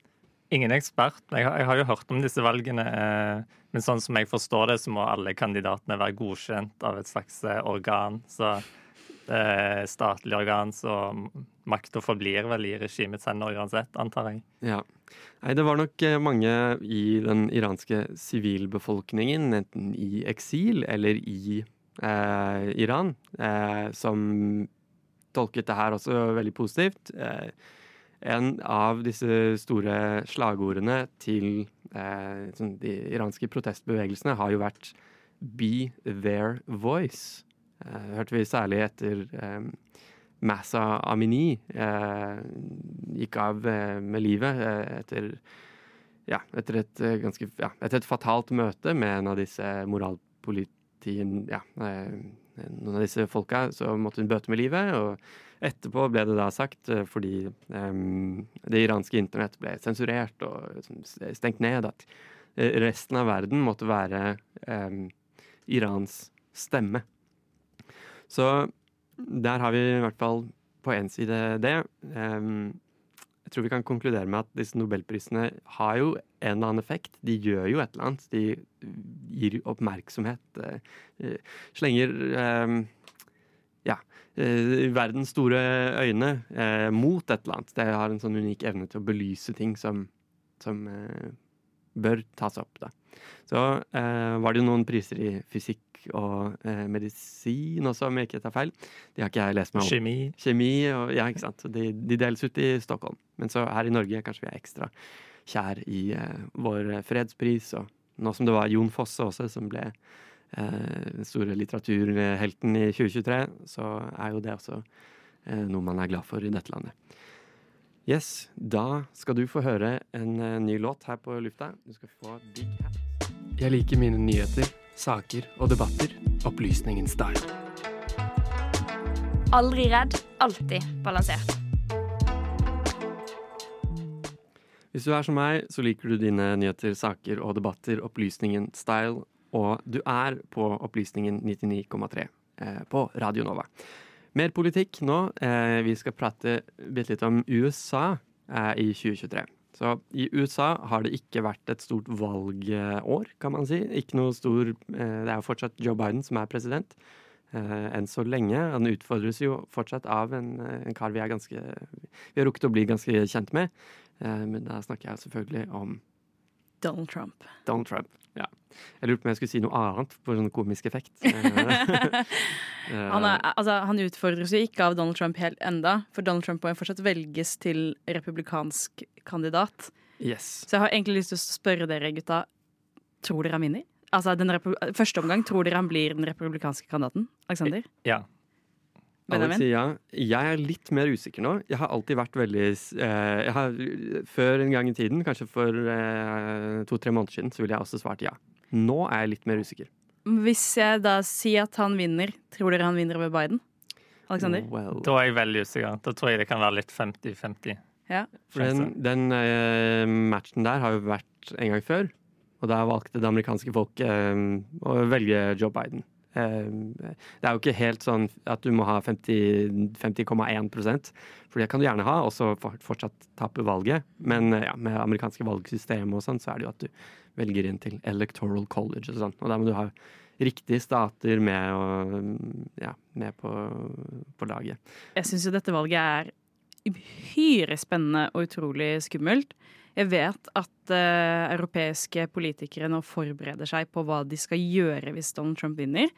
Ingen 0.52 0.74
ekspert. 0.76 1.22
Jeg 1.32 1.48
har, 1.48 1.56
jeg 1.62 1.68
har 1.70 1.80
jo 1.80 1.88
hørt 1.88 2.12
om 2.12 2.20
disse 2.22 2.44
valgene. 2.44 2.84
Eh, 2.84 3.58
men 3.72 3.84
sånn 3.84 4.02
som 4.04 4.18
jeg 4.20 4.28
forstår 4.28 4.74
det, 4.74 4.78
så 4.82 4.92
må 4.92 5.06
alle 5.08 5.34
kandidatene 5.34 5.96
være 6.00 6.18
godkjent 6.18 6.86
av 6.86 7.00
et 7.00 7.08
slags 7.08 7.40
eh, 7.48 7.62
organ. 7.64 8.20
Så 8.30 8.58
er 9.32 9.86
statlig 9.88 10.36
organ, 10.36 10.72
så 10.74 11.12
makta 11.70 12.02
forblir 12.02 12.48
vel 12.50 12.66
i 12.66 12.74
regimets 12.80 13.28
hender 13.28 13.54
uansett, 13.56 13.92
antar 14.00 14.30
jeg. 14.30 14.42
Ja. 14.66 14.80
Nei, 15.42 15.54
det 15.58 15.64
var 15.66 15.78
nok 15.78 16.02
eh, 16.06 16.18
mange 16.22 16.52
i 16.82 17.20
den 17.24 17.46
iranske 17.54 18.06
sivilbefolkningen, 18.18 19.52
enten 19.60 19.92
i 19.94 20.24
eksil 20.30 20.84
eller 20.88 21.18
i 21.18 21.62
eh, 21.62 21.70
Iran, 22.00 23.14
eh, 23.38 23.90
som 23.92 24.68
tolket 25.36 25.68
det 25.68 25.76
her 25.76 25.96
også 25.96 26.34
veldig 26.38 26.54
positivt. 26.56 27.12
Eh, 27.16 27.50
en 28.22 28.54
av 28.62 29.02
disse 29.02 29.56
store 29.58 30.22
slagordene 30.30 31.06
til 31.22 31.64
eh, 31.94 32.50
de 32.82 32.92
iranske 33.16 33.48
protestbevegelsene 33.50 34.36
har 34.38 34.52
jo 34.52 34.62
vært 34.62 34.92
'be 35.40 35.90
their 36.04 36.60
voice'. 36.68 37.44
Eh, 37.84 38.14
hørte 38.16 38.36
vi 38.36 38.44
særlig 38.46 38.84
etter 38.84 39.26
eh, 39.34 39.66
Massa 40.42 41.00
Amini 41.02 41.58
eh, 41.74 42.38
gikk 43.18 43.36
av 43.36 43.66
eh, 43.66 43.98
med 44.00 44.22
livet 44.22 44.62
eh, 44.62 44.98
etter, 45.00 45.28
ja, 46.30 46.40
etter, 46.54 46.82
et, 46.82 47.00
eh, 47.00 47.18
ganske, 47.22 47.50
ja, 47.58 47.72
etter 47.80 47.98
et 47.98 48.06
fatalt 48.06 48.50
møte 48.50 48.94
med 48.94 49.18
en 49.18 49.32
av 49.34 49.36
disse 49.36 49.66
moralpolitien 51.02 51.48
ja, 51.50 51.62
eh, 51.80 52.12
Noen 52.82 52.96
av 52.98 53.00
disse 53.00 53.24
folka, 53.26 53.72
så 53.72 53.96
måtte 53.96 54.20
hun 54.20 54.28
bøte 54.28 54.50
med 54.50 54.60
livet. 54.60 54.92
Og 54.92 55.16
etterpå 55.64 56.10
ble 56.12 56.26
det 56.26 56.36
da 56.36 56.50
sagt, 56.50 56.88
eh, 56.88 57.04
fordi 57.04 57.46
eh, 57.46 57.92
det 58.68 58.82
iranske 58.84 59.18
internett 59.18 59.58
ble 59.58 59.78
sensurert 59.80 60.42
og 60.42 60.82
stengt 61.32 61.60
ned, 61.60 61.86
at 61.86 62.04
resten 62.54 63.16
av 63.16 63.26
verden 63.26 63.62
måtte 63.64 63.88
være 63.88 64.36
eh, 64.68 65.08
Irans 65.66 66.30
stemme. 66.52 67.02
Så 68.28 68.68
der 69.16 69.58
har 69.58 69.72
vi 69.72 69.80
i 69.80 70.02
hvert 70.02 70.18
fall 70.20 70.44
på 70.82 70.92
én 70.92 71.08
side 71.08 71.58
det. 71.62 71.84
Ehm, 72.12 72.74
jeg 73.42 73.54
tror 73.54 73.66
vi 73.66 73.72
kan 73.72 73.84
konkludere 73.84 74.28
med 74.30 74.44
at 74.44 74.50
disse 74.56 74.78
nobelprisene 74.78 75.48
har 75.78 75.96
jo 75.98 76.12
en 76.14 76.54
eller 76.54 76.68
annen 76.68 76.82
effekt. 76.82 77.16
De 77.26 77.34
gjør 77.36 77.66
jo 77.72 77.82
et 77.82 77.94
eller 77.94 78.08
annet. 78.08 78.26
De 78.32 78.44
gir 79.36 79.58
oppmerksomhet. 79.68 80.42
eh, 80.62 80.78
eh, 81.20 81.56
slenger 81.76 82.14
ja, 83.88 83.98
eh, 84.36 84.88
verdens 84.94 85.32
store 85.34 85.60
øyne 86.02 86.32
eh, 86.54 86.88
mot 86.94 87.24
et 87.30 87.44
eller 87.44 87.58
annet. 87.58 87.74
Det 87.76 87.86
har 87.90 88.10
en 88.10 88.20
sånn 88.22 88.38
unik 88.38 88.66
evne 88.68 88.88
til 88.90 89.02
å 89.02 89.06
belyse 89.06 89.54
ting 89.58 89.74
som, 89.78 90.06
som 90.62 90.84
eh, 90.90 91.32
bør 91.98 92.22
tas 92.38 92.58
opp. 92.62 92.78
Da. 92.82 92.92
Så 93.50 93.64
eh, 93.92 94.36
var 94.42 94.54
det 94.54 94.62
jo 94.62 94.68
noen 94.70 94.86
priser 94.88 95.20
i 95.20 95.32
fysikk 95.52 95.91
og 96.10 96.56
eh, 96.68 96.84
medisin 96.90 97.86
også, 97.88 98.08
om 98.08 98.20
jeg 98.20 98.28
ikke 98.28 98.42
tar 98.44 98.54
feil. 98.54 98.72
De 99.14 99.22
har 99.24 99.32
ikke 99.32 99.46
jeg 99.48 99.58
lest 99.58 99.76
meg 99.76 99.84
om. 99.84 99.90
Kjemi. 99.90 100.16
kjemi 100.40 100.72
og 100.92 101.12
Ja, 101.16 101.28
ikke 101.30 101.44
sant. 101.44 101.66
De, 101.72 101.90
de 101.92 102.18
deles 102.20 102.42
ut 102.42 102.62
i 102.62 102.72
Stockholm. 102.82 103.18
Men 103.40 103.52
så 103.52 103.64
her 103.68 103.88
i 103.88 103.94
Norge 103.94 104.24
kanskje 104.26 104.46
vi 104.46 104.50
er 104.52 104.58
ekstra 104.58 104.90
kjær 105.52 105.82
i 105.86 106.02
eh, 106.16 106.44
vår 106.64 106.94
fredspris. 107.06 107.72
Og 107.78 108.22
nå 108.22 108.34
som 108.36 108.48
det 108.48 108.56
var 108.56 108.70
Jon 108.72 108.92
Fosse 108.92 109.24
også 109.24 109.48
som 109.52 109.70
ble 109.72 109.88
eh, 109.88 111.08
den 111.12 111.28
store 111.28 111.56
litteraturhelten 111.58 112.78
i 112.78 112.86
2023, 112.92 113.42
så 113.76 113.94
er 114.16 114.34
jo 114.34 114.44
det 114.44 114.56
også 114.58 114.80
eh, 114.80 115.66
noe 115.66 115.84
man 115.84 116.02
er 116.02 116.12
glad 116.12 116.26
for 116.28 116.44
i 116.44 116.52
dette 116.52 116.74
landet. 116.74 116.96
Yes, 118.08 118.50
da 118.56 119.04
skal 119.14 119.36
du 119.38 119.44
få 119.46 119.62
høre 119.62 120.00
en 120.16 120.40
eh, 120.42 120.58
ny 120.58 120.78
låt 120.82 121.06
her 121.06 121.20
på 121.22 121.38
lufta. 121.38 121.70
Du 121.86 121.94
skal 121.94 122.10
få 122.18 122.38
Big 122.56 122.70
Hat. 122.82 122.98
Jeg 123.60 123.70
liker 123.70 124.00
mine 124.00 124.18
nyheter, 124.18 124.66
saker 124.98 125.48
og 125.58 125.72
debatter. 125.72 126.12
Opplysningens 126.48 127.14
style. 127.16 127.42
Aldri 129.52 129.88
redd, 129.92 130.16
alltid 130.40 130.84
balansert. 131.04 131.58
Hvis 134.92 135.06
du 135.08 135.14
er 135.16 135.24
som 135.24 135.36
meg, 135.38 135.66
så 135.72 135.84
liker 135.84 136.12
du 136.12 136.20
dine 136.20 136.52
nyheter, 136.60 136.92
saker 136.96 137.40
og 137.40 137.56
debatter, 137.56 138.02
opplysningen 138.04 138.70
style, 138.76 139.24
og 139.56 139.80
du 139.84 140.00
er 140.04 140.38
på 140.52 140.68
Opplysningen 140.84 141.40
99,3 141.44 142.26
eh, 142.60 142.82
på 142.88 143.06
Radio 143.20 143.44
Nova. 143.48 143.64
Mer 144.36 144.52
politikk 144.56 145.02
nå. 145.04 145.26
Eh, 145.44 145.80
vi 145.84 145.96
skal 145.96 146.16
prate 146.16 146.60
bitte 146.76 147.12
litt 147.12 147.24
om 147.26 147.42
USA 147.48 148.14
eh, 148.48 148.72
i 148.80 148.92
2023. 148.96 149.44
Så 149.72 149.96
i 150.12 150.28
USA 150.36 150.74
har 150.90 151.04
det 151.04 151.14
ikke 151.16 151.44
vært 151.46 151.72
et 151.72 151.82
stort 151.84 152.08
valgår, 152.08 153.30
kan 153.40 153.54
man 153.54 153.66
si. 153.68 153.80
Ikke 153.96 154.18
noe 154.20 154.34
stor 154.36 154.68
eh, 154.68 154.76
Det 154.92 155.32
er 155.32 155.38
jo 155.38 155.46
fortsatt 155.46 155.80
Joe 155.80 155.96
Biden 155.96 156.20
som 156.26 156.40
er 156.42 156.50
president. 156.52 156.92
Eh, 157.56 157.88
enn 157.96 158.08
så 158.08 158.24
lenge. 158.24 158.58
Han 158.74 158.90
utfordres 158.90 159.40
jo 159.40 159.62
fortsatt 159.72 160.08
av 160.08 160.36
en, 160.36 160.54
eh, 160.60 160.86
en 160.88 160.96
kar 160.96 161.14
vi 161.16 161.24
ganske 161.24 161.56
Vi 161.56 162.40
har 162.40 162.48
rukket 162.48 162.68
å 162.68 162.72
bli 162.72 162.84
ganske 162.88 163.24
kjent 163.24 163.52
med. 163.52 163.72
Men 164.22 164.62
da 164.62 164.76
snakker 164.78 165.08
jeg 165.08 165.18
selvfølgelig 165.18 165.72
om 165.74 165.96
Donald 166.82 167.08
Trump. 167.12 167.46
Donald 167.68 167.86
Trump. 167.88 168.08
Ja. 168.38 168.46
Jeg 169.02 169.10
lurte 169.10 169.20
på 169.22 169.28
om 169.28 169.30
jeg 169.34 169.38
skulle 169.42 169.52
si 169.52 169.60
noe 169.60 169.76
annet 169.76 170.14
for 170.24 170.38
sånn 170.38 170.50
komisk 170.54 170.86
effekt. 170.90 171.12
Eh, 172.92 172.98
Han, 173.12 173.22
er, 173.24 173.38
altså, 173.56 173.76
han 173.86 174.00
utfordres 174.02 174.50
jo 174.52 174.58
ikke 174.66 174.82
av 174.88 174.96
Donald 174.98 175.14
Trump 175.16 175.36
helt 175.38 175.60
enda, 175.64 176.00
for 176.12 176.26
Donald 176.26 176.42
Trump 176.44 176.64
må 176.66 176.72
jo 176.72 176.78
fortsatt 176.80 176.98
velges 177.06 177.52
til 177.62 177.92
republikansk 178.10 179.04
kandidat. 179.28 179.86
yes. 180.18 180.64
Så 180.66 180.74
jeg 180.76 180.82
har 180.82 180.90
egentlig 180.90 181.20
lyst 181.20 181.30
til 181.32 181.38
å 181.38 181.44
spørre 181.44 181.86
dere, 181.88 182.10
gutta. 182.16 182.40
Tror 183.22 183.46
dere 183.46 183.54
han 183.56 183.62
vinner? 183.68 183.84
Altså, 184.12 184.34
den 184.36 184.50
Første 184.98 185.22
omgang, 185.22 185.44
tror 185.46 185.64
dere 185.64 185.78
han 185.78 185.88
blir 185.88 186.16
den 186.18 186.26
republikanske 186.26 186.90
kandidaten? 186.90 187.28
Alexander? 187.48 187.86
Ja. 188.04 188.18
Alex 189.32 189.58
Benjamin? 189.58 189.66
ja. 189.70 189.84
Jeg 190.32 190.52
er 190.52 190.62
litt 190.62 190.92
mer 190.94 191.10
usikker 191.12 191.44
nå. 191.44 191.54
Jeg 191.70 191.80
har 191.80 191.90
alltid 191.94 192.20
vært 192.20 192.38
veldig 192.42 192.68
eh, 192.68 193.40
jeg 193.46 193.56
har, 193.56 193.80
Før 194.30 194.64
en 194.66 194.72
gang 194.76 194.90
i 194.90 194.94
tiden, 194.96 195.24
kanskje 195.26 195.48
for 195.50 195.82
eh, 195.96 196.78
to-tre 196.88 197.14
måneder 197.14 197.38
siden, 197.38 197.52
så 197.54 197.64
ville 197.64 197.76
jeg 197.76 197.86
også 197.86 198.02
svart 198.02 198.24
ja. 198.24 198.34
Nå 198.72 199.02
er 199.08 199.24
jeg 199.24 199.34
litt 199.34 199.50
mer 199.50 199.60
usikker. 199.64 199.90
Hvis 200.22 200.64
jeg 200.78 201.02
da 201.02 201.18
sier 201.26 201.66
at 201.66 201.76
han 201.82 201.96
vinner, 201.98 202.30
tror 202.54 202.72
dere 202.72 202.86
han 202.86 202.98
vinner 202.98 203.18
over 203.18 203.32
Biden? 203.34 203.60
Alexander? 204.32 204.62
Well. 204.70 205.00
Da 205.04 205.16
er 205.18 205.28
jeg 205.28 205.36
veldig 205.40 205.64
usikker. 205.66 205.98
Da 206.04 206.14
tror 206.16 206.32
jeg 206.32 206.40
det 206.40 206.48
kan 206.48 206.62
være 206.62 206.78
litt 206.78 206.94
50-50. 206.94 207.80
Ja. 208.12 208.24
Den, 208.56 208.92
den 209.02 209.28
eh, 209.34 210.06
matchen 210.06 210.66
der 210.66 210.82
har 210.82 210.96
jo 210.96 211.04
vært 211.10 211.54
en 211.58 211.74
gang 211.74 211.84
før. 211.84 212.10
Og 212.62 212.70
da 212.70 212.78
valgte 212.86 213.18
det 213.18 213.28
amerikanske 213.28 213.74
folk 213.74 214.02
eh, 214.04 214.42
å 214.86 214.96
velge 215.10 215.44
Joe 215.60 215.72
Biden. 215.74 216.04
Eh, 216.34 216.68
det 217.42 217.44
er 217.48 217.52
jo 217.56 217.60
ikke 217.60 217.74
helt 217.76 218.04
sånn 218.06 218.28
at 218.48 218.62
du 218.64 218.70
må 218.72 218.86
ha 218.88 219.00
50 219.04 219.92
50,1 220.00 221.12
for 221.52 221.60
det 221.60 221.68
kan 221.68 221.80
du 221.80 221.84
gjerne 221.86 222.04
ha, 222.06 222.22
og 222.24 222.32
så 222.32 222.54
for- 222.58 222.78
fortsatt 222.80 223.28
tape 223.36 223.60
valget. 223.66 224.04
Men 224.18 224.52
eh, 224.54 224.64
ja, 224.64 224.74
med 224.76 224.96
amerikanske 224.96 225.44
valgsystem 225.44 226.14
og 226.16 226.22
sånn, 226.24 226.40
så 226.40 226.54
er 226.54 226.58
det 226.58 226.64
jo 226.64 226.72
at 226.72 226.78
du 226.86 226.88
velger 227.36 227.68
inn 227.68 227.78
til 227.80 228.00
electoral 228.04 228.66
college 228.66 229.10
og 229.12 229.20
sånn. 229.20 229.34
Og 229.40 229.48
da 229.52 229.58
må 229.58 229.66
du 229.68 229.74
ha 229.76 229.88
riktige 230.42 230.80
stater 230.80 231.38
med, 231.40 231.72
og, 231.76 232.72
ja, 232.80 232.94
med 233.14 233.36
på, 233.36 233.52
på 234.40 234.48
laget. 234.48 234.80
Jeg 235.14 235.28
syns 235.28 235.44
jo 235.46 235.52
dette 235.54 235.72
valget 235.72 236.00
er 236.00 236.32
uhyre 236.88 237.76
spennende 237.78 238.24
og 238.34 238.48
utrolig 238.48 238.96
skummelt. 239.06 239.52
Jeg 239.96 240.08
vet 240.08 240.48
at 240.56 240.92
uh, 240.94 241.52
europeiske 241.52 242.26
politikere 242.32 242.88
nå 242.88 243.02
forbereder 243.04 243.68
seg 243.68 243.90
på 243.92 244.04
hva 244.08 244.22
de 244.24 244.38
skal 244.40 244.58
gjøre 244.58 245.12
hvis 245.12 245.34
Donald 245.36 245.58
Trump 245.60 245.76
vinner. 245.78 246.08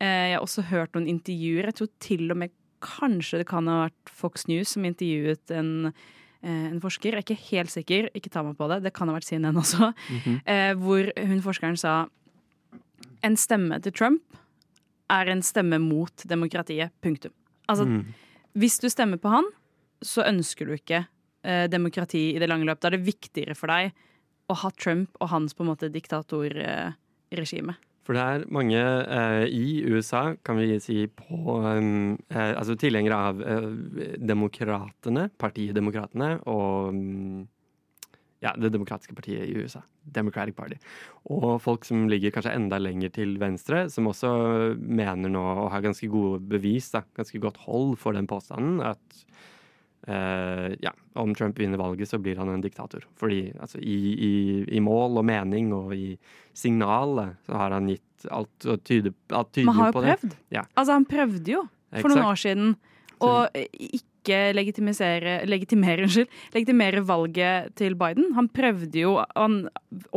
Uh, 0.00 0.06
jeg 0.30 0.36
har 0.38 0.44
også 0.46 0.64
hørt 0.70 0.94
noen 0.96 1.08
intervjuer. 1.12 1.68
Jeg 1.68 1.74
tror 1.80 1.90
til 2.00 2.30
og 2.32 2.40
med 2.40 2.54
kanskje 2.80 3.42
det 3.42 3.46
kan 3.50 3.66
ha 3.68 3.82
vært 3.90 4.08
Fox 4.16 4.46
News 4.48 4.70
som 4.72 4.86
intervjuet 4.88 5.50
en, 5.52 5.90
eh, 6.40 6.70
en 6.70 6.80
forsker. 6.80 7.12
Jeg 7.12 7.18
er 7.18 7.26
ikke 7.26 7.50
helt 7.50 7.70
sikker, 7.74 8.08
ikke 8.16 8.30
ta 8.32 8.40
meg 8.42 8.56
på 8.56 8.68
det. 8.72 8.78
Det 8.86 8.94
kan 8.96 9.10
ha 9.10 9.18
vært 9.18 9.28
CNN 9.28 9.60
også. 9.60 9.90
eh, 10.48 10.72
hvor 10.80 11.10
hun 11.18 11.42
forskeren 11.44 11.76
sa 11.76 12.06
en 13.22 13.36
stemme 13.36 13.76
til 13.84 13.92
Trump 13.92 14.22
er 15.12 15.28
en 15.28 15.42
stemme 15.44 15.76
mot 15.82 16.24
demokratiet. 16.24 16.88
Punktum. 17.04 17.34
Altså, 17.68 17.84
Mm. 17.84 18.14
hvis 18.56 18.80
du 18.80 18.88
stemmer 18.88 19.20
på 19.20 19.28
han, 19.28 19.44
så 20.02 20.24
ønsker 20.24 20.64
du 20.64 20.72
ikke 20.72 21.06
demokrati 21.42 22.34
i 22.34 22.40
det 22.40 22.48
lange 22.50 22.66
løp. 22.68 22.80
Da 22.82 22.90
er 22.90 22.98
det 22.98 23.06
viktigere 23.06 23.54
for 23.56 23.72
deg 23.72 23.94
å 24.50 24.56
ha 24.64 24.70
Trump 24.76 25.14
og 25.22 25.30
hans 25.32 25.54
på 25.56 25.64
en 25.64 25.70
måte 25.70 25.88
diktatorregime. 25.92 27.76
For 28.06 28.16
det 28.16 28.22
er 28.26 28.44
mange 28.50 28.80
eh, 28.80 29.44
i 29.54 29.80
USA, 29.86 30.32
kan 30.42 30.58
vi 30.58 30.80
si, 30.82 31.04
på 31.06 31.60
um, 31.62 32.16
eh, 32.32 32.52
Altså 32.56 32.74
tilhengere 32.80 33.18
av 33.30 33.42
eh, 33.44 33.68
demokratene, 34.18 35.28
partiet 35.38 35.76
Demokratene, 35.76 36.32
og 36.50 36.96
mm, 36.96 37.44
ja, 38.42 38.54
det 38.56 38.72
demokratiske 38.72 39.14
partiet 39.14 39.44
i 39.46 39.54
USA. 39.60 39.84
Democratic 40.02 40.56
Party. 40.56 40.80
Og 41.30 41.60
folk 41.62 41.84
som 41.86 42.08
ligger 42.10 42.32
kanskje 42.34 42.56
enda 42.56 42.80
lenger 42.80 43.12
til 43.14 43.36
venstre, 43.38 43.84
som 43.92 44.08
også 44.10 44.32
mener 44.80 45.30
nå 45.30 45.44
og 45.66 45.68
har 45.74 45.84
ganske 45.84 46.08
gode 46.10 46.40
bevis, 46.50 46.88
da, 46.96 47.04
ganske 47.14 47.38
godt 47.38 47.60
hold 47.68 47.98
for 48.00 48.16
den 48.16 48.26
påstanden, 48.30 48.80
at 48.80 49.22
eh, 50.06 50.74
ja, 50.80 50.92
om 51.20 51.34
Trump 51.34 51.58
vinner 51.58 51.78
valget, 51.78 52.08
så 52.08 52.18
blir 52.18 52.36
han 52.40 52.48
en 52.48 52.62
diktator. 52.64 53.04
Fordi 53.20 53.52
altså, 53.60 53.80
i, 53.80 53.98
i, 54.14 54.32
i 54.76 54.80
mål 54.84 55.20
og 55.20 55.26
mening 55.28 55.72
og 55.76 55.94
i 55.96 56.14
signalet 56.56 57.36
så 57.46 57.58
har 57.60 57.76
han 57.76 57.90
gitt 57.90 58.28
alt 58.30 58.68
og 58.68 58.84
tyder, 58.84 59.14
alt 59.32 59.52
tyder 59.54 59.70
Man 59.70 59.80
har 59.80 59.90
jo 59.90 59.98
på 59.98 60.04
det. 60.04 60.16
prøvd. 60.16 60.38
Ja. 60.56 60.64
Altså, 60.74 60.96
han 60.96 61.08
prøvde 61.08 61.56
jo 61.56 61.66
for 61.98 62.12
noen 62.12 62.30
år 62.30 62.40
siden 62.40 62.74
å 63.20 63.32
ikke 63.54 64.40
legitimisere, 64.56 65.40
legitimere, 65.48 66.02
unnskyld, 66.06 66.34
legitimere 66.56 67.04
valget 67.06 67.72
til 67.80 67.96
Biden. 68.00 68.32
Han 68.36 68.50
prøvde 68.52 69.06
jo, 69.06 69.16
han 69.36 69.62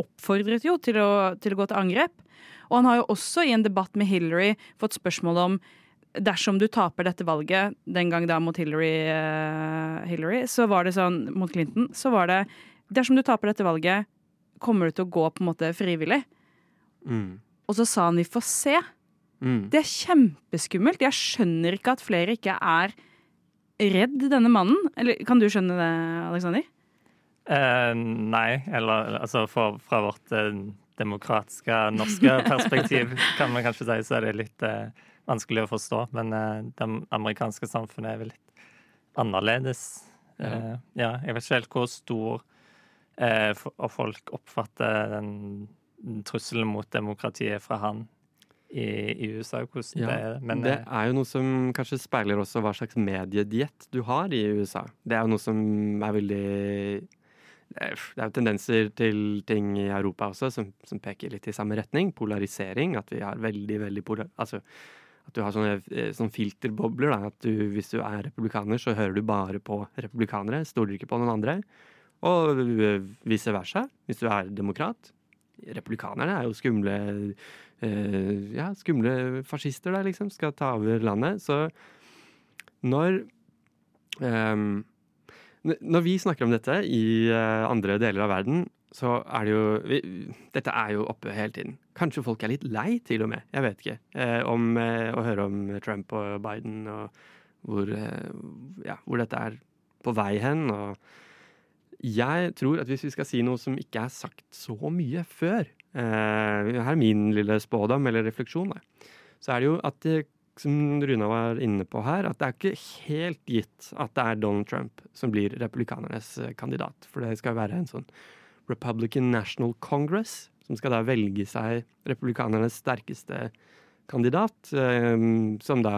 oppfordret 0.00 0.66
jo 0.66 0.76
til 0.82 1.00
å, 1.02 1.10
til 1.40 1.56
å 1.56 1.62
gå 1.62 1.70
til 1.70 1.80
angrep. 1.80 2.14
Og 2.70 2.78
han 2.80 2.88
har 2.88 3.00
jo 3.02 3.08
også 3.12 3.44
i 3.44 3.52
en 3.54 3.64
debatt 3.64 3.92
med 3.98 4.08
Hillary 4.08 4.54
fått 4.80 4.96
spørsmål 4.96 5.40
om 5.42 5.58
dersom 6.22 6.60
du 6.60 6.66
taper 6.70 7.08
dette 7.08 7.26
valget, 7.26 7.74
den 7.90 8.10
gang 8.12 8.28
da 8.30 8.38
mot 8.42 8.56
Hillary, 8.58 9.08
uh, 9.10 10.04
Hillary, 10.08 10.44
så 10.50 10.68
var 10.70 10.86
det 10.86 10.94
sånn, 10.96 11.24
mot 11.34 11.50
Clinton, 11.50 11.90
så 11.96 12.14
var 12.14 12.30
det 12.30 12.44
Dersom 12.94 13.16
du 13.16 13.22
taper 13.24 13.48
dette 13.48 13.64
valget, 13.64 14.04
kommer 14.60 14.86
du 14.86 14.94
til 14.94 15.06
å 15.06 15.10
gå 15.10 15.22
på 15.32 15.40
en 15.40 15.48
måte 15.48 15.70
frivillig? 15.74 16.18
Mm. 17.08 17.40
Og 17.64 17.78
så 17.78 17.86
sa 17.88 18.04
han 18.10 18.18
vi 18.20 18.26
får 18.28 18.44
se. 18.44 18.74
Mm. 19.40 19.70
Det 19.72 19.80
er 19.80 19.88
kjempeskummelt. 19.88 21.02
Jeg 21.02 21.16
skjønner 21.16 21.78
ikke 21.78 21.94
at 21.96 22.04
flere 22.04 22.36
ikke 22.36 22.54
er 22.60 22.92
redd 23.80 24.28
denne 24.30 24.52
mannen. 24.52 24.92
Eller 25.00 25.16
kan 25.26 25.40
du 25.40 25.48
skjønne 25.48 25.78
det, 25.80 25.90
Aleksander? 26.28 26.68
Eh, 27.44 27.90
nei, 27.94 28.62
eller 28.72 29.18
altså 29.20 29.44
for, 29.50 29.80
fra 29.84 30.00
vårt 30.06 30.32
eh, 30.32 30.52
demokratiske 31.00 31.80
norske 31.92 32.38
perspektiv 32.52 33.12
kan 33.38 33.52
man 33.52 33.66
kanskje 33.66 33.88
si 33.90 33.98
så 34.08 34.16
er 34.18 34.28
det 34.28 34.38
litt 34.38 34.64
eh, 34.64 34.94
vanskelig 35.28 35.64
å 35.64 35.70
forstå. 35.74 36.00
Men 36.16 36.32
eh, 36.36 36.64
det 36.78 36.88
amerikanske 37.14 37.68
samfunnet 37.70 38.12
er 38.12 38.20
vel 38.22 38.32
litt 38.32 39.20
annerledes. 39.20 39.84
Eh, 40.42 40.74
ja, 40.98 41.14
jeg 41.22 41.36
vet 41.36 41.46
ikke 41.46 41.60
helt 41.60 41.76
hvor 41.76 41.88
stor 41.90 42.42
eh, 43.22 43.52
og 43.76 43.90
folk 43.92 44.34
oppfatter 44.34 45.14
den 45.14 45.30
trusselen 46.26 46.68
mot 46.68 46.88
demokratiet 46.92 47.62
fra 47.64 47.78
han 47.80 48.04
i, 48.74 48.84
i 49.14 49.30
USA. 49.38 49.62
Hvordan 49.64 50.00
Ja, 50.02 50.08
det 50.08 50.16
er. 50.18 50.38
Men 50.42 50.64
det 50.64 50.78
er 50.82 51.08
jo 51.08 51.18
noe 51.20 51.28
som 51.28 51.70
kanskje 51.76 52.00
speiler 52.02 52.40
også 52.42 52.62
hva 52.64 52.74
slags 52.76 52.98
mediediett 52.98 53.88
du 53.94 54.02
har 54.08 54.34
i 54.34 54.42
USA. 54.58 54.84
Det 55.04 55.16
er 55.16 55.24
jo 55.24 55.36
noe 55.36 55.42
som 55.42 55.60
er 56.02 56.18
veldig 56.18 56.48
det 57.74 57.86
er 57.88 58.28
jo 58.28 58.34
tendenser 58.36 58.90
til 58.94 59.40
ting 59.48 59.72
i 59.80 59.88
Europa 59.88 60.28
også 60.30 60.50
som, 60.52 60.68
som 60.86 61.00
peker 61.02 61.32
litt 61.32 61.48
i 61.50 61.54
samme 61.54 61.78
retning. 61.78 62.12
Polarisering. 62.14 62.94
At 63.00 63.10
vi 63.10 63.22
har 63.24 63.40
veldig, 63.40 63.80
veldig 63.86 64.04
polar... 64.06 64.28
Altså 64.38 64.60
at 65.24 65.34
du 65.36 65.40
har 65.44 65.54
sånne, 65.54 65.78
eh, 65.90 66.12
sånne 66.16 66.34
filterbobler. 66.34 67.14
Da, 67.14 67.32
at 67.32 67.38
du, 67.44 67.50
hvis 67.72 67.92
du 67.94 67.98
er 68.02 68.26
republikaner, 68.28 68.80
så 68.80 68.96
hører 68.96 69.16
du 69.16 69.22
bare 69.26 69.60
på 69.62 69.80
republikanere. 69.96 70.64
Stoler 70.68 70.96
ikke 70.96 71.08
på 71.10 71.20
noen 71.20 71.34
andre. 71.38 71.58
Og 72.24 72.60
vice 73.28 73.52
versa. 73.54 73.86
Hvis 74.08 74.20
du 74.22 74.28
er 74.28 74.50
demokrat. 74.52 75.12
Republikanerne 75.64 76.38
er 76.38 76.48
jo 76.48 76.56
skumle 76.56 76.96
eh, 77.84 78.54
ja, 78.56 78.72
skumle 78.76 79.44
fascister 79.48 79.94
der, 79.94 80.06
liksom. 80.08 80.32
Skal 80.32 80.54
ta 80.56 80.74
over 80.78 81.00
landet. 81.04 81.42
Så 81.44 81.68
når 82.84 83.24
eh, 84.20 84.56
Når 85.64 86.02
vi 86.04 86.18
snakker 86.20 86.44
om 86.44 86.52
dette 86.52 86.82
i 86.84 87.30
eh, 87.32 87.64
andre 87.64 87.96
deler 87.96 88.26
av 88.26 88.34
verden, 88.34 88.66
så 88.92 89.22
er 89.24 89.44
det 89.44 89.54
jo 89.54 89.64
vi, 89.88 90.00
Dette 90.52 90.70
er 90.70 90.92
jo 90.98 91.06
oppe 91.08 91.32
hele 91.32 91.52
tiden. 91.56 91.78
Kanskje 91.94 92.24
folk 92.26 92.42
er 92.42 92.50
litt 92.54 92.64
lei, 92.66 92.98
til 93.06 93.22
og 93.22 93.30
med. 93.30 93.44
Jeg 93.54 93.62
vet 93.62 93.82
ikke. 93.84 93.98
eh, 94.18 94.40
om 94.50 94.76
eh, 94.80 95.12
å 95.14 95.22
høre 95.22 95.46
om 95.46 95.60
Trump 95.84 96.12
og 96.12 96.40
Biden 96.42 96.88
og 96.90 97.20
hvor, 97.64 97.88
eh, 97.88 98.32
ja, 98.84 98.98
hvor 99.06 99.22
dette 99.22 99.38
er 99.38 99.58
på 100.04 100.14
vei 100.16 100.34
hen. 100.42 100.66
Og 100.74 100.98
jeg 102.04 102.52
tror 102.58 102.82
at 102.82 102.90
hvis 102.90 103.06
vi 103.06 103.14
skal 103.14 103.28
si 103.28 103.42
noe 103.46 103.60
som 103.60 103.78
ikke 103.80 104.04
er 104.04 104.12
sagt 104.12 104.44
så 104.52 104.76
mye 104.92 105.22
før 105.24 105.62
eh, 105.62 106.72
Her 106.74 106.92
er 106.92 107.00
min 107.00 107.30
lille 107.36 107.60
spådom 107.62 108.10
eller 108.10 108.26
refleksjon. 108.26 108.74
Da. 108.74 109.10
Så 109.40 109.54
er 109.54 109.62
det 109.62 109.70
jo 109.70 109.78
at 109.86 110.00
det, 110.04 110.18
som 110.60 111.00
Runa 111.02 111.28
var 111.30 111.62
inne 111.62 111.86
på 111.88 112.02
her, 112.06 112.28
at 112.28 112.38
det 112.38 112.46
er 112.46 112.54
ikke 112.58 112.88
helt 113.08 113.40
gitt 113.50 113.88
at 113.98 114.12
det 114.14 114.24
er 114.24 114.42
Donald 114.42 114.68
Trump 114.70 115.02
som 115.16 115.32
blir 115.34 115.54
republikanernes 115.62 116.36
eh, 116.42 116.54
kandidat. 116.58 117.08
For 117.10 117.24
det 117.24 117.38
skal 117.40 117.56
være 117.58 117.80
en 117.80 117.88
sånn 117.90 118.08
Republican 118.70 119.30
National 119.32 119.74
Congress, 119.84 120.48
som 120.64 120.76
skal 120.80 120.94
da 120.96 121.02
velge 121.04 121.44
seg 121.48 121.84
republikanernes 122.08 122.78
sterkeste 122.80 123.50
kandidat, 124.10 124.56
eh, 124.72 125.14
som 125.64 125.82
da 125.84 125.96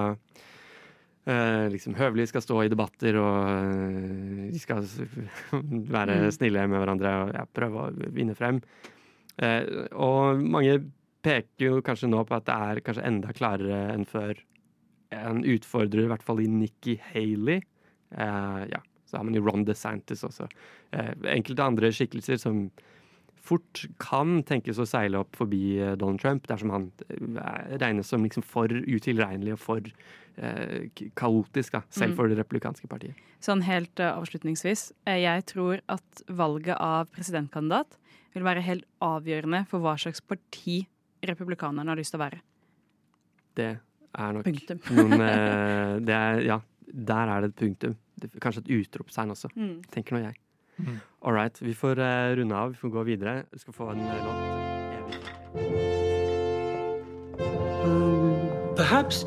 eh, 1.27 1.67
liksom 1.73 1.97
høvelig 1.99 2.29
skal 2.31 2.45
stå 2.45 2.59
i 2.65 2.71
debatter 2.73 3.19
og 3.21 3.39
eh, 3.51 4.51
de 4.53 4.63
skal 4.63 4.85
være 5.97 6.21
Mm. 6.27 6.31
snille 6.35 6.67
med 6.71 6.81
hverandre 6.83 7.15
og 7.25 7.33
ja, 7.35 7.45
prøve 7.59 7.87
å 7.87 8.11
vinne 8.15 8.37
frem. 8.39 8.61
Eh, 9.43 9.65
og 9.93 10.43
mange 10.43 10.79
peker 11.27 11.67
jo 11.67 11.81
kanskje 11.85 12.09
nå 12.11 12.23
på 12.29 12.37
at 12.39 12.47
det 12.47 12.55
er 12.71 12.83
kanskje 12.87 13.07
enda 13.09 13.33
klarere 13.35 13.81
enn 13.95 14.07
før. 14.07 14.39
En 15.15 15.43
utfordrer, 15.47 16.05
i 16.07 16.11
hvert 16.11 16.23
fall 16.27 16.41
i 16.43 16.51
Nikki 16.51 16.97
Haley. 17.13 17.61
Eh, 18.15 18.63
ja, 18.71 18.81
så 19.07 19.19
har 19.19 19.27
man 19.27 19.35
jo 19.39 19.43
Ron 19.47 19.65
DeSantis 19.67 20.23
også. 20.27 20.47
Eh, 20.95 21.13
enkelte 21.35 21.67
andre 21.67 21.91
skikkelser 21.95 22.39
som 22.43 22.69
fort 23.47 23.85
kan 24.03 24.41
tenkes 24.49 24.79
å 24.83 24.87
seile 24.89 25.21
opp 25.23 25.37
forbi 25.39 25.79
eh, 25.79 25.95
Donald 26.01 26.21
Trump 26.23 26.47
dersom 26.51 26.73
han 26.75 26.89
eh, 27.09 27.77
regnes 27.81 28.11
som 28.13 28.25
liksom 28.27 28.45
for 28.47 28.69
utilregnelig 28.69 29.55
og 29.57 29.61
for 29.63 29.81
eh, 30.37 30.89
kaotisk, 31.19 31.73
da, 31.79 31.83
selv 31.91 32.13
Mm. 32.13 32.17
for 32.19 32.29
det 32.33 32.39
republikanske 32.41 32.89
partiet. 32.91 33.15
Sånn 33.41 33.63
helt 33.67 34.01
eh, 34.01 34.11
avslutningsvis. 34.13 34.93
jeg 35.07 35.47
tror 35.47 35.81
at 35.89 36.23
valget 36.29 36.77
av 36.81 37.09
presidentkandidat 37.15 37.97
vil 38.35 38.45
være 38.45 38.61
helt 38.67 38.85
avgjørende 39.01 39.65
for 39.71 39.81
hva 39.81 39.95
slags 39.97 40.21
parti 40.21 40.83
republikanerne 41.25 41.89
har 41.89 41.97
lyst 41.97 42.13
til 42.13 42.21
å 42.21 42.25
være. 42.27 42.41
Det 43.57 43.71
er 44.17 44.33
nok 44.37 44.45
Punktum. 44.45 44.81
noen 44.97 45.21
eh, 45.21 45.99
det 46.09 46.15
er, 46.17 46.41
Ja, 46.45 46.59
der 46.87 47.29
er 47.33 47.41
det 47.47 47.55
et 47.55 47.57
punktum. 47.63 47.97
Kanskje 48.41 48.63
et 48.65 48.71
utropstegn 48.81 49.33
også, 49.35 49.49
Mm. 49.57 49.83
tenker 49.93 50.17
nå 50.17 50.23
jeg. 50.25 50.37
Mm. 50.79 51.01
All 51.23 51.33
right, 51.33 51.63
vi 51.63 51.75
får 51.75 51.99
eh, 51.99 52.37
runde 52.37 52.57
av. 52.57 52.71
Vi 52.71 52.77
får 52.77 52.89
gå 52.89 53.03
videre. 53.03 53.43
Vi 53.53 53.59
skal 53.59 53.73
få 53.73 53.89
en 53.91 54.01
eh, 54.01 54.25
låt. 54.25 54.37
Perhaps 58.77 59.25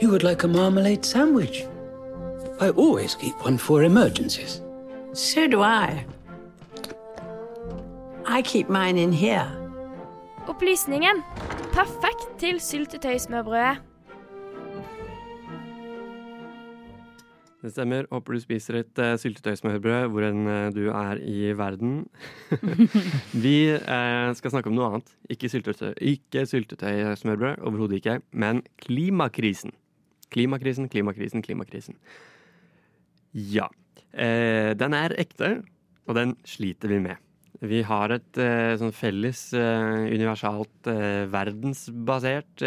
you 0.00 0.10
would 0.10 0.22
like 0.22 0.44
a 0.44 0.48
marmalade 0.48 1.04
sandwich. 1.04 1.64
I 2.60 2.70
always 2.70 3.14
keep 3.14 3.34
one 3.46 3.58
for 3.58 3.82
emergencies. 3.82 4.62
So 5.12 5.48
do 5.48 5.62
I. 5.62 6.04
I 8.26 8.42
keep 8.42 8.68
mine 8.68 8.98
in 8.98 9.12
here. 9.12 9.46
Opplysningen. 10.48 11.22
Perfekt 11.72 12.38
til 12.38 12.60
syltetøysmørbrødet. 12.60 13.91
Det 17.62 17.70
stemmer. 17.70 18.08
Håper 18.10 18.34
du 18.34 18.42
spiser 18.42 18.80
et 18.80 18.98
uh, 18.98 19.12
syltetøysmørbrød 19.22 20.08
hvor 20.10 20.24
enn 20.26 20.48
uh, 20.48 20.72
du 20.74 20.88
er 20.90 21.20
i 21.22 21.52
verden. 21.54 22.00
Vi 23.44 23.54
uh, 23.76 24.32
skal 24.34 24.54
snakke 24.56 24.72
om 24.72 24.74
noe 24.74 24.88
annet. 24.88 25.12
Ikke 25.30 25.50
syltetøy, 25.52 25.94
syltetøysmørbrød, 26.50 27.62
overhodet 27.62 28.00
ikke. 28.00 28.18
Men 28.34 28.64
klimakrisen. 28.82 29.76
Klimakrisen, 30.34 30.90
klimakrisen, 30.90 31.44
klimakrisen. 31.44 31.98
Ja. 33.32 33.68
den 34.12 34.94
er 34.96 35.14
ekte, 35.20 35.62
og 36.08 36.16
den 36.16 36.34
sliter 36.44 36.88
vi 36.88 36.98
med. 37.04 37.20
Vi 37.62 37.80
har 37.86 38.12
et 38.12 38.40
sånn 38.80 38.92
felles 38.96 39.44
universalt 39.54 40.88
verdensbasert 41.32 42.64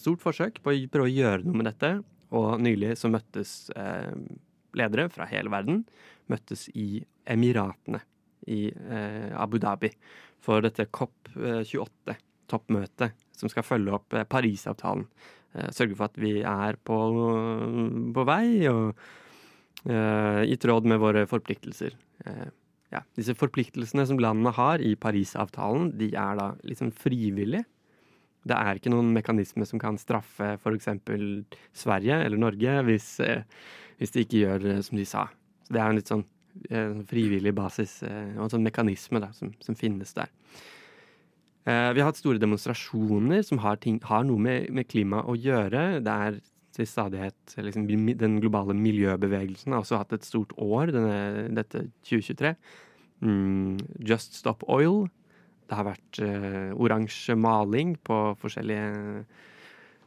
stort 0.00 0.24
forsøk 0.24 0.60
på 0.64 0.72
å 0.72 0.82
prøve 0.92 1.08
å 1.08 1.12
gjøre 1.12 1.44
noe 1.44 1.60
med 1.60 1.68
dette. 1.72 1.92
Og 2.34 2.58
nylig 2.62 2.94
så 2.98 3.10
møttes 3.12 3.68
eh, 3.78 4.10
ledere 4.74 5.08
fra 5.12 5.28
hele 5.30 5.52
verden 5.52 5.84
møttes 6.30 6.68
i 6.74 7.02
Emiratene, 7.30 8.00
i 8.50 8.68
eh, 8.68 9.32
Abu 9.40 9.58
Dhabi, 9.62 9.90
for 10.44 10.64
dette 10.64 10.88
COP28, 10.92 12.16
toppmøtet, 12.50 13.14
som 13.32 13.50
skal 13.52 13.64
følge 13.66 13.94
opp 13.96 14.16
eh, 14.16 14.26
Parisavtalen. 14.28 15.06
Eh, 15.54 15.70
sørge 15.74 15.96
for 15.96 16.10
at 16.10 16.18
vi 16.20 16.36
er 16.44 16.78
på, 16.84 16.98
på 18.14 18.26
vei 18.28 18.66
og 18.70 18.92
eh, 19.88 20.42
i 20.50 20.58
tråd 20.60 20.88
med 20.90 21.00
våre 21.02 21.24
forpliktelser. 21.30 21.96
Eh, 22.26 22.48
ja, 22.94 23.00
disse 23.18 23.34
forpliktelsene 23.38 24.04
som 24.06 24.20
landene 24.22 24.52
har 24.54 24.84
i 24.84 24.94
Parisavtalen, 25.00 25.94
de 25.98 26.12
er 26.12 26.36
da 26.38 26.52
liksom 26.66 26.92
frivillige. 26.94 27.64
Det 28.44 28.56
er 28.56 28.78
ikke 28.78 28.92
noen 28.92 29.12
mekanisme 29.16 29.64
som 29.68 29.80
kan 29.80 29.96
straffe 30.00 30.54
f.eks. 30.58 30.90
Sverige 31.76 32.20
eller 32.26 32.40
Norge 32.40 32.76
hvis, 32.88 33.08
eh, 33.24 33.44
hvis, 34.00 34.12
de 34.12 34.24
ikke 34.24 34.42
gjør 34.42 34.68
eh, 34.74 34.80
som 34.84 35.00
de 35.00 35.06
sa. 35.08 35.26
Så 35.64 35.72
Det 35.72 35.80
er 35.80 35.88
en 35.88 35.98
litt 35.98 36.12
sånn 36.12 36.24
eh, 36.68 37.00
frivillig 37.08 37.54
basis 37.56 38.02
og 38.04 38.46
en 38.46 38.54
sånn 38.56 38.66
mekanisme 38.66 39.22
da, 39.24 39.32
som, 39.36 39.54
som, 39.64 39.78
finnes 39.78 40.12
der. 40.16 40.32
Vi 41.64 41.96
har 41.96 42.10
hatt 42.10 42.18
store 42.20 42.36
demonstrasjoner 42.36 43.40
som 43.40 43.62
har, 43.62 43.78
ting, 43.80 43.96
har 44.04 44.26
noe 44.28 44.36
med, 44.36 44.66
med, 44.68 44.84
klima 44.84 45.22
å 45.24 45.32
gjøre. 45.32 46.02
Det 46.04 46.16
er 46.26 46.34
til 46.76 46.88
stadighet 46.90 47.54
liksom, 47.56 47.86
Den 48.20 48.34
globale 48.42 48.74
miljøbevegelsen 48.76 49.72
har 49.72 49.80
også 49.80 50.02
hatt 50.02 50.12
et 50.12 50.26
stort 50.28 50.52
år, 50.60 50.92
denne, 50.92 51.48
dette 51.56 51.86
2023. 52.04 52.52
Mm, 53.24 53.78
Just 54.04 54.36
Stop 54.36 54.66
Oil 54.68 55.06
det 55.64 55.78
har 55.78 55.86
vært 55.88 56.20
uh, 56.20 56.70
oransje 56.76 57.36
maling 57.38 57.94
på 58.04 58.18
forskjellige 58.40 59.24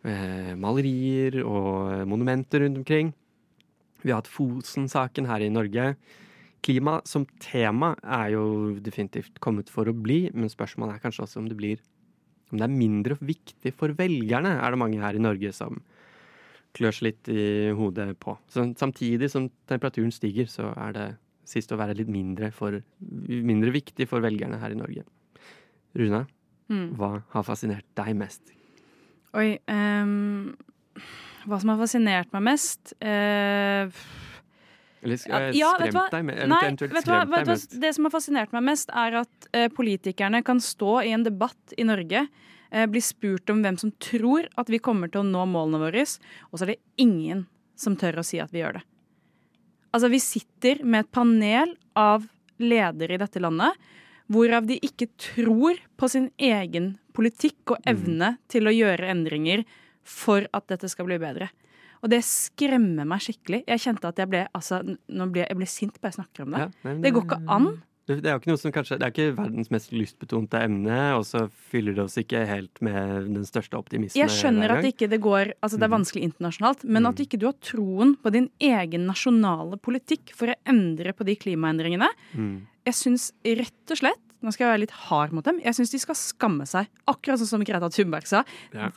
uh, 0.05 0.53
malerier 0.59 1.39
og 1.43 2.07
monumenter 2.09 2.63
rundt 2.65 2.83
omkring. 2.83 3.11
Vi 4.03 4.13
har 4.13 4.21
hatt 4.21 4.31
Fosen-saken 4.31 5.27
her 5.29 5.43
i 5.43 5.51
Norge. 5.51 5.91
Klima 6.65 6.99
som 7.07 7.25
tema 7.41 7.93
er 8.03 8.35
jo 8.35 8.45
definitivt 8.83 9.41
kommet 9.43 9.71
for 9.73 9.89
å 9.89 9.95
bli, 9.95 10.27
men 10.33 10.51
spørsmålet 10.51 10.97
er 10.97 11.05
kanskje 11.05 11.25
også 11.25 11.41
om 11.41 11.49
det 11.49 11.57
blir 11.59 11.81
om 12.51 12.59
det 12.61 12.63
er 12.63 12.71
mindre 12.79 13.17
viktig 13.19 13.73
for 13.75 13.91
velgerne, 13.97 14.53
er 14.61 14.71
det 14.71 14.79
mange 14.79 15.01
her 15.01 15.17
i 15.17 15.23
Norge 15.23 15.51
som 15.55 15.81
klør 16.77 16.95
seg 16.95 17.09
litt 17.09 17.29
i 17.33 17.73
hodet 17.75 18.13
på. 18.21 18.37
Så 18.51 18.63
samtidig 18.79 19.29
som 19.33 19.49
temperaturen 19.69 20.13
stiger, 20.15 20.47
så 20.51 20.69
er 20.77 20.95
det 20.95 21.07
sist 21.47 21.71
å 21.71 21.79
være 21.79 21.95
litt 21.97 22.11
mindre, 22.11 22.51
for, 22.55 22.79
mindre 23.27 23.73
viktig 23.75 24.07
for 24.09 24.23
velgerne 24.23 24.59
her 24.61 24.75
i 24.75 24.79
Norge. 24.79 25.03
Runa, 25.97 26.25
mm. 26.71 26.87
hva 26.99 27.17
har 27.33 27.45
fascinert 27.47 27.85
deg 27.97 28.15
mest? 28.17 28.53
Oi 29.37 29.57
um, 29.67 30.55
Hva 31.47 31.59
som 31.61 31.73
har 31.73 31.79
fascinert 31.81 32.31
meg 32.35 32.45
mest 32.47 32.93
uh, 33.03 33.91
Eller 35.03 35.23
uh, 35.29 35.49
ja, 35.55 35.73
skremt 35.77 36.13
deg 36.13 36.27
med, 36.27 36.43
Nei, 36.51 36.61
vet 36.71 36.83
du 37.07 37.11
hva, 37.11 37.23
vet 37.29 37.49
hva, 37.49 37.57
Det 37.83 37.93
som 37.95 38.07
har 38.07 38.15
fascinert 38.15 38.55
meg 38.55 38.65
mest, 38.69 38.91
er 38.95 39.21
at 39.23 39.49
uh, 39.53 39.67
politikerne 39.75 40.43
kan 40.47 40.61
stå 40.63 41.01
i 41.05 41.13
en 41.15 41.25
debatt 41.27 41.75
i 41.77 41.87
Norge, 41.87 42.27
bli 42.91 42.99
spurt 42.99 43.47
om 43.47 43.61
hvem 43.63 43.77
som 43.79 43.93
tror 44.03 44.49
at 44.59 44.67
vi 44.67 44.81
kommer 44.83 45.07
til 45.07 45.21
å 45.21 45.27
nå 45.27 45.45
målene 45.47 45.79
våre, 45.79 46.01
og 46.03 46.59
så 46.59 46.65
er 46.65 46.73
det 46.73 46.81
ingen 46.99 47.45
som 47.79 47.95
tør 47.95 48.19
å 48.19 48.25
si 48.27 48.41
at 48.43 48.51
vi 48.51 48.59
gjør 48.59 48.75
det. 48.75 48.81
Altså, 49.95 50.09
vi 50.11 50.19
sitter 50.19 50.81
med 50.83 51.05
et 51.05 51.11
panel 51.15 51.71
av 51.95 52.25
ledere 52.59 53.15
i 53.15 53.21
dette 53.21 53.39
landet 53.39 53.79
hvorav 54.31 54.67
de 54.69 54.77
ikke 54.83 55.09
tror 55.19 55.79
på 55.99 56.09
sin 56.11 56.29
egen 56.37 56.95
politikk 57.17 57.75
og 57.75 57.89
evne 57.89 58.35
mm. 58.35 58.41
til 58.51 58.69
å 58.69 58.75
gjøre 58.75 59.09
endringer 59.13 59.63
for 60.07 60.47
at 60.55 60.67
dette 60.71 60.89
skal 60.91 61.07
bli 61.09 61.17
bedre. 61.21 61.49
Og 62.05 62.11
det 62.13 62.21
skremmer 62.27 63.07
meg 63.09 63.23
skikkelig. 63.25 63.63
Jeg 63.65 63.83
kjente 63.83 64.09
at 64.11 64.19
jeg 64.21 64.29
ble, 64.29 64.43
altså, 64.55 64.83
ble, 64.85 65.43
jeg 65.47 65.57
ble 65.57 65.69
sint 65.69 65.97
bare 65.97 66.13
jeg 66.13 66.19
snakker 66.19 66.45
om 66.45 66.53
det. 66.53 66.65
Ja, 66.65 66.69
nei, 66.85 66.97
det 67.03 67.13
går 67.15 67.25
ikke 67.25 67.39
an. 67.55 67.69
Det 68.07 68.23
er 68.23 68.37
jo 68.37 68.39
ikke 68.39 68.51
noe 68.53 68.59
som 68.61 68.71
kanskje, 68.71 68.95
det 69.01 69.03
er 69.03 69.11
ikke 69.11 69.35
verdens 69.35 69.71
mest 69.73 69.89
lystbetonte 69.91 70.61
emne, 70.63 70.99
og 71.17 71.25
så 71.27 71.41
fyller 71.71 71.97
det 71.97 72.05
oss 72.05 72.15
ikke 72.21 72.45
helt 72.47 72.79
med 72.85 73.27
den 73.35 73.43
største 73.47 73.75
optimismen. 73.75 74.21
Jeg 74.21 74.31
skjønner 74.31 74.77
at 74.77 74.85
det 74.85 74.93
ikke 74.93 75.09
det 75.11 75.19
går, 75.25 75.51
altså 75.59 75.75
det 75.75 75.89
er 75.89 75.91
mm. 75.91 75.97
vanskelig 75.97 76.23
internasjonalt, 76.29 76.85
men 76.87 77.03
mm. 77.03 77.09
at 77.11 77.23
ikke 77.25 77.41
du 77.41 77.49
har 77.49 77.57
troen 77.59 78.15
på 78.23 78.31
din 78.31 78.47
egen 78.63 79.09
nasjonale 79.09 79.79
politikk 79.83 80.31
for 80.39 80.53
å 80.53 80.57
endre 80.71 81.11
på 81.17 81.27
de 81.27 81.35
klimaendringene, 81.41 82.09
mm. 82.31 82.57
Jeg 82.87 82.95
syns 82.95 83.31
rett 83.43 83.91
og 83.91 83.99
slett, 83.99 84.21
nå 84.39 84.51
skal 84.53 84.63
jeg 84.63 84.71
være 84.71 84.83
litt 84.85 84.95
hard 85.09 85.33
mot 85.35 85.43
dem, 85.43 85.57
jeg 85.59 85.75
syns 85.75 85.91
de 85.91 85.99
skal 85.99 86.15
skamme 86.15 86.67
seg. 86.69 86.87
Akkurat 87.09 87.41
sånn 87.41 87.49
som 87.49 87.65
Greta 87.67 87.89
Thunberg 87.91 88.29
sa. 88.29 88.45
Ja. 88.71 88.93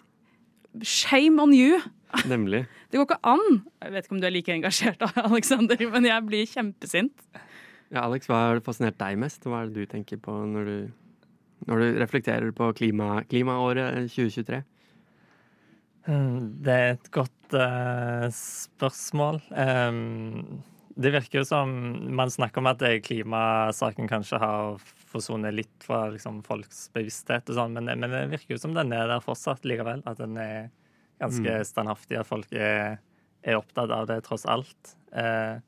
Shame 0.86 1.42
on 1.42 1.54
you! 1.56 1.80
Nemlig. 2.30 2.68
Det 2.90 3.00
går 3.00 3.08
ikke 3.08 3.32
an. 3.32 3.60
Jeg 3.82 3.94
vet 3.94 4.06
ikke 4.06 4.14
om 4.14 4.20
du 4.22 4.28
er 4.28 4.34
like 4.34 4.54
engasjert, 4.54 5.02
Alexander, 5.26 5.82
men 5.90 6.06
jeg 6.06 6.26
blir 6.28 6.46
kjempesint. 6.52 7.26
Ja, 7.90 8.04
Alex, 8.06 8.28
hva 8.30 8.40
har 8.46 8.62
fascinert 8.62 8.98
deg 9.00 9.18
mest? 9.18 9.46
Hva 9.46 9.64
er 9.64 9.70
det 9.70 9.82
du 9.82 9.90
tenker 9.90 10.20
på 10.22 10.34
når 10.46 10.68
du, 10.68 10.76
når 11.66 11.82
du 11.82 12.00
reflekterer 12.02 12.52
på 12.54 12.70
klima, 12.78 13.24
klimaåret 13.30 14.06
2023? 14.12 14.60
Hmm, 16.06 16.36
det 16.64 16.76
er 16.76 16.92
et 16.94 17.10
godt 17.12 17.56
uh, 17.58 18.28
spørsmål. 18.34 19.42
Um, 19.52 20.62
det 21.00 21.12
virker 21.14 21.40
jo 21.40 21.48
som 21.48 21.72
man 22.14 22.30
snakker 22.32 22.62
om 22.62 22.70
at 22.70 22.82
klimasaken 23.06 24.08
kanskje 24.10 24.40
har 24.42 24.78
forsvunnet 25.10 25.54
litt 25.56 25.86
fra 25.86 26.04
liksom, 26.12 26.40
folks 26.46 26.88
bevissthet, 26.94 27.50
og 27.50 27.58
sånn, 27.58 27.74
men, 27.78 27.90
men, 27.90 28.10
det 28.10 28.26
virker 28.34 28.54
jo 28.54 28.62
som 28.62 28.74
den 28.76 28.92
er 28.94 29.10
der 29.10 29.24
fortsatt 29.24 29.66
likevel. 29.66 30.04
At 30.06 30.20
den 30.22 30.36
er 30.40 30.70
ganske 31.20 31.58
mm. 31.60 31.66
standhaftig, 31.68 32.20
at 32.20 32.28
folk 32.28 32.52
er, 32.54 33.00
er, 33.42 33.58
opptatt 33.58 33.92
av 33.94 34.08
det 34.10 34.20
tross 34.26 34.46
alt. 34.48 34.94
Eh, 35.12 35.58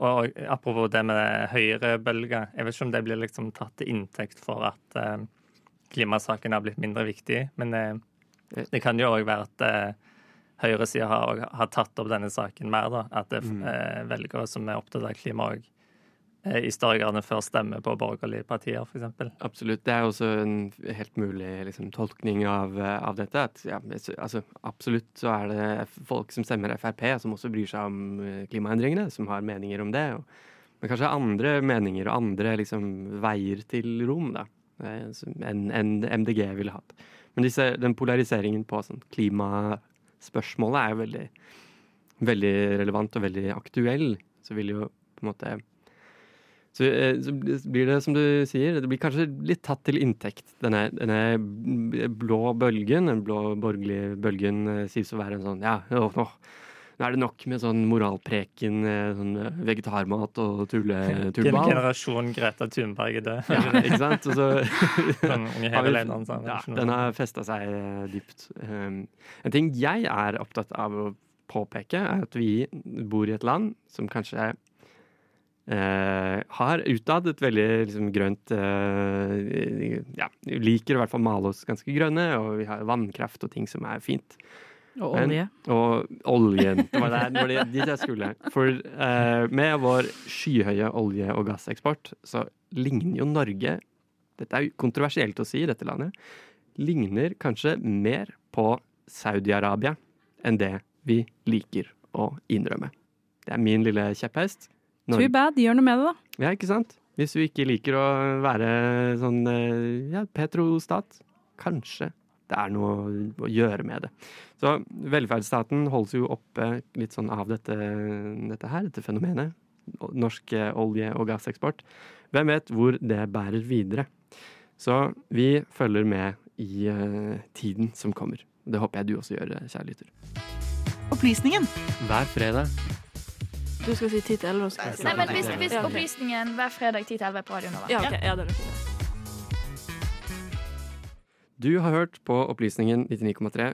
og, 0.00 0.32
apropos 0.48 0.88
det 0.92 1.02
med 1.04 1.50
høyrebølger, 1.52 2.52
jeg 2.56 2.64
vet 2.64 2.74
ikke 2.76 2.86
om 2.86 2.94
det 2.94 3.02
blir 3.06 3.20
liksom 3.20 3.50
tatt 3.56 3.74
til 3.80 3.92
inntekt 3.92 4.40
for 4.40 4.64
at 4.70 4.96
eh, 4.98 5.26
klimasaken 5.92 6.56
har 6.56 6.64
blitt 6.64 6.80
mindre 6.80 7.04
viktig, 7.08 7.42
men 7.60 7.74
eh, 7.76 8.00
det 8.72 8.80
kan 8.84 8.98
jo 9.00 9.12
òg 9.12 9.26
være 9.28 9.48
at 9.48 9.66
eh, 9.66 10.12
høyresida 10.62 11.08
har, 11.10 11.44
har, 11.50 11.70
tatt 11.74 11.98
opp 11.98 12.10
denne 12.10 12.30
saken 12.32 12.70
mer. 12.72 12.88
da, 12.92 13.04
At 13.10 13.30
det 13.32 13.42
er 13.42 13.68
eh, 13.72 14.00
velgere 14.10 14.46
som 14.50 14.68
er 14.68 14.80
opptatt 14.80 15.04
av 15.08 15.16
klima 15.18 15.52
òg 15.52 15.68
i 16.42 16.70
større 16.74 16.98
grad 16.98 17.14
enn 17.14 17.22
før 17.22 17.42
stemmer 17.44 17.82
på 17.84 17.92
borgerlige 18.00 18.42
partier, 18.48 18.82
f.eks. 18.82 19.28
Absolutt. 19.46 19.84
Det 19.86 19.92
er 19.94 20.06
også 20.08 20.30
en 20.40 20.56
helt 20.98 21.20
mulig 21.20 21.50
liksom, 21.68 21.92
tolkning 21.94 22.42
av, 22.50 22.74
eh, 22.80 22.96
av 22.98 23.18
dette. 23.20 23.44
At, 23.46 23.62
ja, 23.68 23.78
altså, 24.16 24.42
absolutt 24.66 25.06
så 25.18 25.30
er 25.36 25.52
det 25.52 25.68
folk 26.08 26.34
som 26.34 26.46
stemmer 26.46 26.74
Frp, 26.82 27.04
som 27.22 27.36
også 27.36 27.52
bryr 27.52 27.70
seg 27.70 27.86
om 27.92 28.02
eh, 28.26 28.42
klimaendringene, 28.50 29.06
som 29.14 29.30
har 29.30 29.46
meninger 29.46 29.84
om 29.84 29.94
det. 29.94 30.04
Men 30.82 30.90
kanskje 30.90 31.14
andre 31.14 31.56
meninger 31.62 32.10
og 32.10 32.18
andre 32.18 32.58
liksom, 32.58 32.90
veier 33.22 33.62
til 33.70 34.02
rom 34.10 34.34
da, 34.34 34.48
eh, 34.82 35.08
enn 35.46 35.68
en 35.70 35.96
MDG 36.26 36.48
ville 36.58 36.74
hatt. 36.74 36.96
Men 37.36 37.46
disse, 37.46 37.70
den 37.78 37.94
polariseringen 37.94 38.66
på 38.66 38.82
sånn, 38.82 39.04
klimaspørsmålet 39.14 40.82
er 40.82 40.90
jo 40.90 41.02
veldig, 41.06 41.26
veldig 42.34 42.56
relevant 42.82 43.14
og 43.20 43.30
veldig 43.30 43.52
aktuell. 43.54 44.08
Så 44.42 44.58
vil 44.58 44.74
jo 44.74 44.88
på 44.90 45.22
en 45.22 45.30
måte 45.30 45.60
så, 46.72 46.86
eh, 46.88 47.18
så, 47.20 47.34
blir 47.68 47.86
det 47.90 47.98
som 48.04 48.16
du 48.16 48.22
sier, 48.48 48.80
det 48.80 48.88
blir 48.88 49.00
kanskje 49.00 49.28
litt 49.44 49.60
tatt 49.66 49.82
til 49.84 50.00
inntekt. 50.00 50.46
Denne, 50.64 50.86
denne 50.96 52.08
blå 52.08 52.54
bølgen, 52.56 53.10
den 53.10 53.20
blå 53.26 53.52
borgerlige 53.60 54.16
bølgen, 54.24 54.64
eh, 54.72 54.84
sies 54.92 55.12
å 55.12 55.20
være 55.20 55.36
en 55.36 55.48
sånn 55.50 55.66
ja, 55.66 55.82
å, 55.92 56.08
å, 56.08 56.26
nå 56.96 57.04
er 57.04 57.16
det 57.16 57.20
nok 57.20 57.44
med 57.52 57.60
sånn 57.60 57.82
moralpreken, 57.90 58.80
eh, 58.88 59.10
sånn 59.18 59.34
vegetarmat 59.68 60.40
og 60.40 60.64
tulle, 60.72 61.02
tullball. 61.36 61.60
Din 61.60 61.74
generasjon 61.74 62.32
Greta 62.36 62.70
Thunberg 62.72 63.20
er 63.20 63.28
død. 63.28 63.52
Ja, 63.52 63.76
ikke 63.82 64.00
sant? 64.06 64.30
Og 64.32 64.40
så, 64.40 64.48
sånn, 65.28 65.46
ja, 65.68 66.58
den 66.72 66.94
har 66.94 67.12
festa 67.16 67.44
seg 67.48 67.68
dypt. 68.14 68.48
Um, 68.64 69.02
en 69.44 69.54
ting 69.54 69.72
jeg 69.76 70.08
er 70.08 70.40
opptatt 70.40 70.72
av 70.72 70.96
å 70.96 71.10
påpeke, 71.52 72.00
er 72.00 72.24
at 72.24 72.36
vi 72.38 72.64
bor 73.12 73.28
i 73.28 73.36
et 73.36 73.44
land 73.44 73.74
som 73.92 74.08
kanskje 74.08 74.54
eh, 75.70 76.42
har 76.58 76.82
utad 76.88 77.28
et 77.30 77.40
veldig 77.42 77.66
liksom, 77.86 78.10
grønt 78.14 78.52
eh, 78.54 80.02
Ja, 80.18 80.28
liker 80.46 80.96
i 80.96 81.00
hvert 81.02 81.12
fall 81.12 81.22
male 81.24 81.52
oss 81.52 81.64
ganske 81.68 81.92
grønne, 81.94 82.26
og 82.40 82.58
vi 82.60 82.66
har 82.68 82.84
vannkraft 82.88 83.44
og 83.46 83.52
ting 83.54 83.68
som 83.70 83.84
er 83.88 84.02
fint. 84.04 84.36
Og 85.00 85.14
Men- 85.16 85.30
olje. 85.30 85.46
Og 85.72 86.18
oljen. 86.28 86.82
Det 86.92 87.00
var, 87.00 87.10
der, 87.14 87.30
det 87.32 87.44
var 87.56 87.70
dit 87.72 87.86
jeg 87.94 87.98
skulle. 88.02 88.34
For 88.52 88.68
eh, 88.68 89.46
med 89.50 89.78
vår 89.80 90.10
skyhøye 90.28 90.90
olje- 90.92 91.32
og 91.32 91.46
gasseksport, 91.48 92.12
så 92.24 92.44
ligner 92.76 93.18
jo 93.22 93.28
Norge 93.28 93.78
Dette 94.42 94.56
er 94.58 94.70
kontroversielt 94.80 95.38
å 95.38 95.44
si 95.46 95.60
i 95.62 95.66
dette 95.68 95.84
landet. 95.86 96.16
Ligner 96.80 97.34
kanskje 97.38 97.76
mer 97.78 98.32
på 98.52 98.72
Saudi-Arabia 99.12 99.92
enn 100.42 100.56
det 100.58 100.80
vi 101.06 101.20
liker 101.46 101.90
å 102.18 102.30
innrømme. 102.50 102.88
Det 103.44 103.52
er 103.54 103.60
min 103.62 103.84
lille 103.86 104.08
kjepphest. 104.18 104.68
Too 105.10 105.28
bad. 105.32 105.58
Gjør 105.58 105.78
noe 105.78 105.86
med 105.86 105.98
det, 106.00 106.10
da. 106.10 106.44
ja, 106.44 106.52
ikke 106.54 106.68
sant? 106.70 106.96
Hvis 107.18 107.34
du 107.36 107.42
ikke 107.44 107.66
liker 107.68 107.96
å 107.98 108.04
være 108.44 108.68
sånn 109.20 109.42
eh, 109.50 110.12
ja, 110.14 110.22
petrostat, 110.32 111.18
kanskje 111.60 112.12
det 112.52 112.58
er 112.60 112.72
noe 112.72 112.94
å 113.40 113.48
gjøre 113.48 113.84
med 113.88 114.06
det. 114.06 114.10
Så 114.60 114.76
velferdsstaten 115.12 115.86
holdes 115.92 116.14
jo 116.16 116.28
oppe 116.32 116.82
litt 117.00 117.16
sånn 117.16 117.30
av 117.32 117.48
dette, 117.50 117.76
dette 118.52 118.70
her, 118.72 118.88
dette 118.88 119.04
fenomenet. 119.04 119.52
Norsk 120.14 120.54
eh, 120.56 120.70
olje- 120.78 121.12
og 121.16 121.28
gasseksport. 121.32 121.82
Hvem 122.32 122.52
vet 122.54 122.72
hvor 122.72 122.96
det 123.00 123.26
bærer 123.34 123.64
videre? 123.66 124.06
Så 124.80 125.12
vi 125.32 125.62
følger 125.74 126.06
med 126.08 126.40
i 126.62 126.88
eh, 126.90 127.42
tiden 127.56 127.92
som 127.98 128.14
kommer. 128.16 128.40
Det 128.64 128.80
håper 128.80 129.02
jeg 129.02 129.10
du 129.10 129.16
også 129.18 129.36
gjør, 129.36 129.56
kjære 129.68 129.88
lytter. 129.90 130.10
Opplysningen. 131.12 131.66
Hver 132.08 132.28
fredag 132.32 132.70
Du 133.82 133.96
skal 133.98 134.10
si 134.12 134.20
10 134.20 134.36
til 134.36 134.48
11? 134.48 134.64
og 134.64 134.70
så 134.70 134.76
skal 134.76 134.90
jeg 134.92 134.98
si 135.00 135.04
Nei, 135.08 135.12
men 135.18 135.30
hvis, 135.34 135.48
hvis 135.58 135.72
opplysningen 135.74 136.50
hver 136.54 136.68
fredag 136.70 137.02
10 137.02 137.16
til 137.16 137.24
11 137.26 137.42
på 137.48 137.54
radioen. 137.56 137.78
Ja, 137.90 137.98
okay. 137.98 138.20
Ja, 138.22 138.34
det 138.38 138.44
er 138.46 138.52
fint. 138.54 138.92
Du 141.62 141.72
har 141.82 141.90
hørt 141.90 142.20
på 142.26 142.36
Opplysningen 142.46 143.08
99,3. 143.10 143.72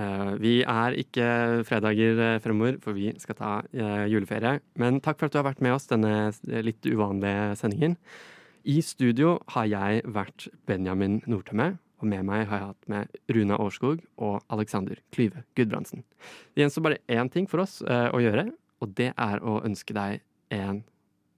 Eh, 0.00 0.30
vi 0.40 0.52
er 0.62 0.96
ikke 1.02 1.26
fredager 1.68 2.22
eh, 2.24 2.38
fremover, 2.40 2.78
for 2.80 2.96
vi 2.96 3.10
skal 3.20 3.36
ta 3.36 3.50
eh, 3.74 4.06
juleferie. 4.08 4.62
Men 4.80 5.02
takk 5.04 5.20
for 5.20 5.28
at 5.28 5.36
du 5.36 5.40
har 5.42 5.48
vært 5.50 5.60
med 5.60 5.76
oss 5.76 5.90
denne 5.92 6.30
litt 6.64 6.88
uvanlige 6.88 7.56
sendingen. 7.60 7.98
I 8.64 8.78
studio 8.80 9.38
har 9.56 9.68
jeg 9.68 10.06
vært 10.08 10.48
Benjamin 10.68 11.20
Nordtømme, 11.28 11.74
og 12.00 12.08
med 12.08 12.24
meg 12.28 12.46
har 12.48 12.62
jeg 12.62 12.70
hatt 12.70 12.90
med 12.92 13.20
Runa 13.36 13.60
Årskog 13.60 14.00
og 14.16 14.40
Alexander 14.48 14.96
Klyve 15.12 15.44
Gudbrandsen. 15.52 16.06
Det 16.54 16.64
gjenstår 16.64 16.88
bare 16.88 17.02
én 17.12 17.28
ting 17.32 17.48
for 17.48 17.64
oss 17.64 17.80
å 17.84 18.20
gjøre, 18.24 18.48
og 18.80 18.94
det 18.96 19.12
er 19.16 19.42
å 19.44 19.60
ønske 19.66 19.96
deg 19.96 20.22
en 20.50 20.82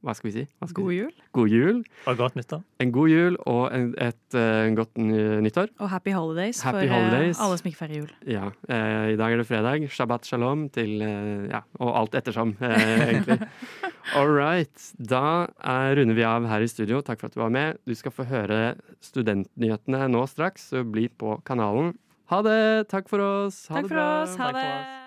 hva 0.02 0.16
skal 0.18 0.32
vi 0.32 0.32
si? 0.34 0.42
Hva 0.58 0.66
skal 0.66 0.82
God 0.82 0.90
si? 0.90 0.96
jul. 0.98 1.10
God 1.38 1.52
jul. 1.52 1.76
Og 2.10 2.16
godt 2.18 2.34
nyttår. 2.34 2.62
En 2.82 2.90
god 2.90 3.10
jul 3.12 3.36
og 3.46 3.60
en, 3.70 3.84
et 4.02 4.34
eh, 4.34 4.70
godt 4.74 4.98
nyttår. 4.98 5.68
Og 5.78 5.90
happy 5.92 6.10
holidays 6.10 6.58
Happy 6.66 6.80
for 6.80 6.88
eh, 6.88 6.94
holidays. 6.96 7.38
alle 7.38 7.58
som 7.60 7.68
ikke 7.70 7.78
feirer 7.84 8.00
jul. 8.00 8.08
Ja, 8.26 8.48
eh, 8.66 9.12
I 9.12 9.18
dag 9.20 9.30
er 9.36 9.38
det 9.38 9.46
fredag. 9.46 9.86
Shabbat 9.94 10.26
shalom 10.26 10.64
til 10.74 11.04
eh, 11.06 11.44
Ja, 11.52 11.60
og 11.78 11.92
alt 12.00 12.16
ettersom, 12.18 12.56
eh, 12.58 13.04
egentlig. 13.12 13.46
All 14.18 14.32
right. 14.34 14.88
Da 14.98 15.22
er, 15.62 15.94
runder 16.00 16.18
vi 16.18 16.26
av 16.26 16.48
her 16.50 16.66
i 16.66 16.70
studio. 16.72 16.98
Takk 17.06 17.22
for 17.22 17.30
at 17.30 17.36
du 17.38 17.44
var 17.44 17.54
med. 17.54 17.78
Du 17.86 17.94
skal 17.94 18.10
få 18.16 18.26
høre 18.26 18.74
studentnyhetene 19.06 20.08
nå 20.10 20.24
straks, 20.26 20.66
så 20.72 20.82
bli 20.82 21.06
på 21.14 21.38
kanalen. 21.46 21.94
Ha 22.34 22.42
det! 22.42 22.58
Takk 22.90 23.06
for 23.12 23.22
oss. 23.22 23.68
Ha 23.70 23.78
Takk 23.78 23.86
det 23.86 23.94
for 23.94 24.02
oss. 24.02 24.34
Ha 24.34 24.50
Takk 24.50 24.58
for 24.58 24.66
det. 24.66 24.74
oss. 24.82 25.01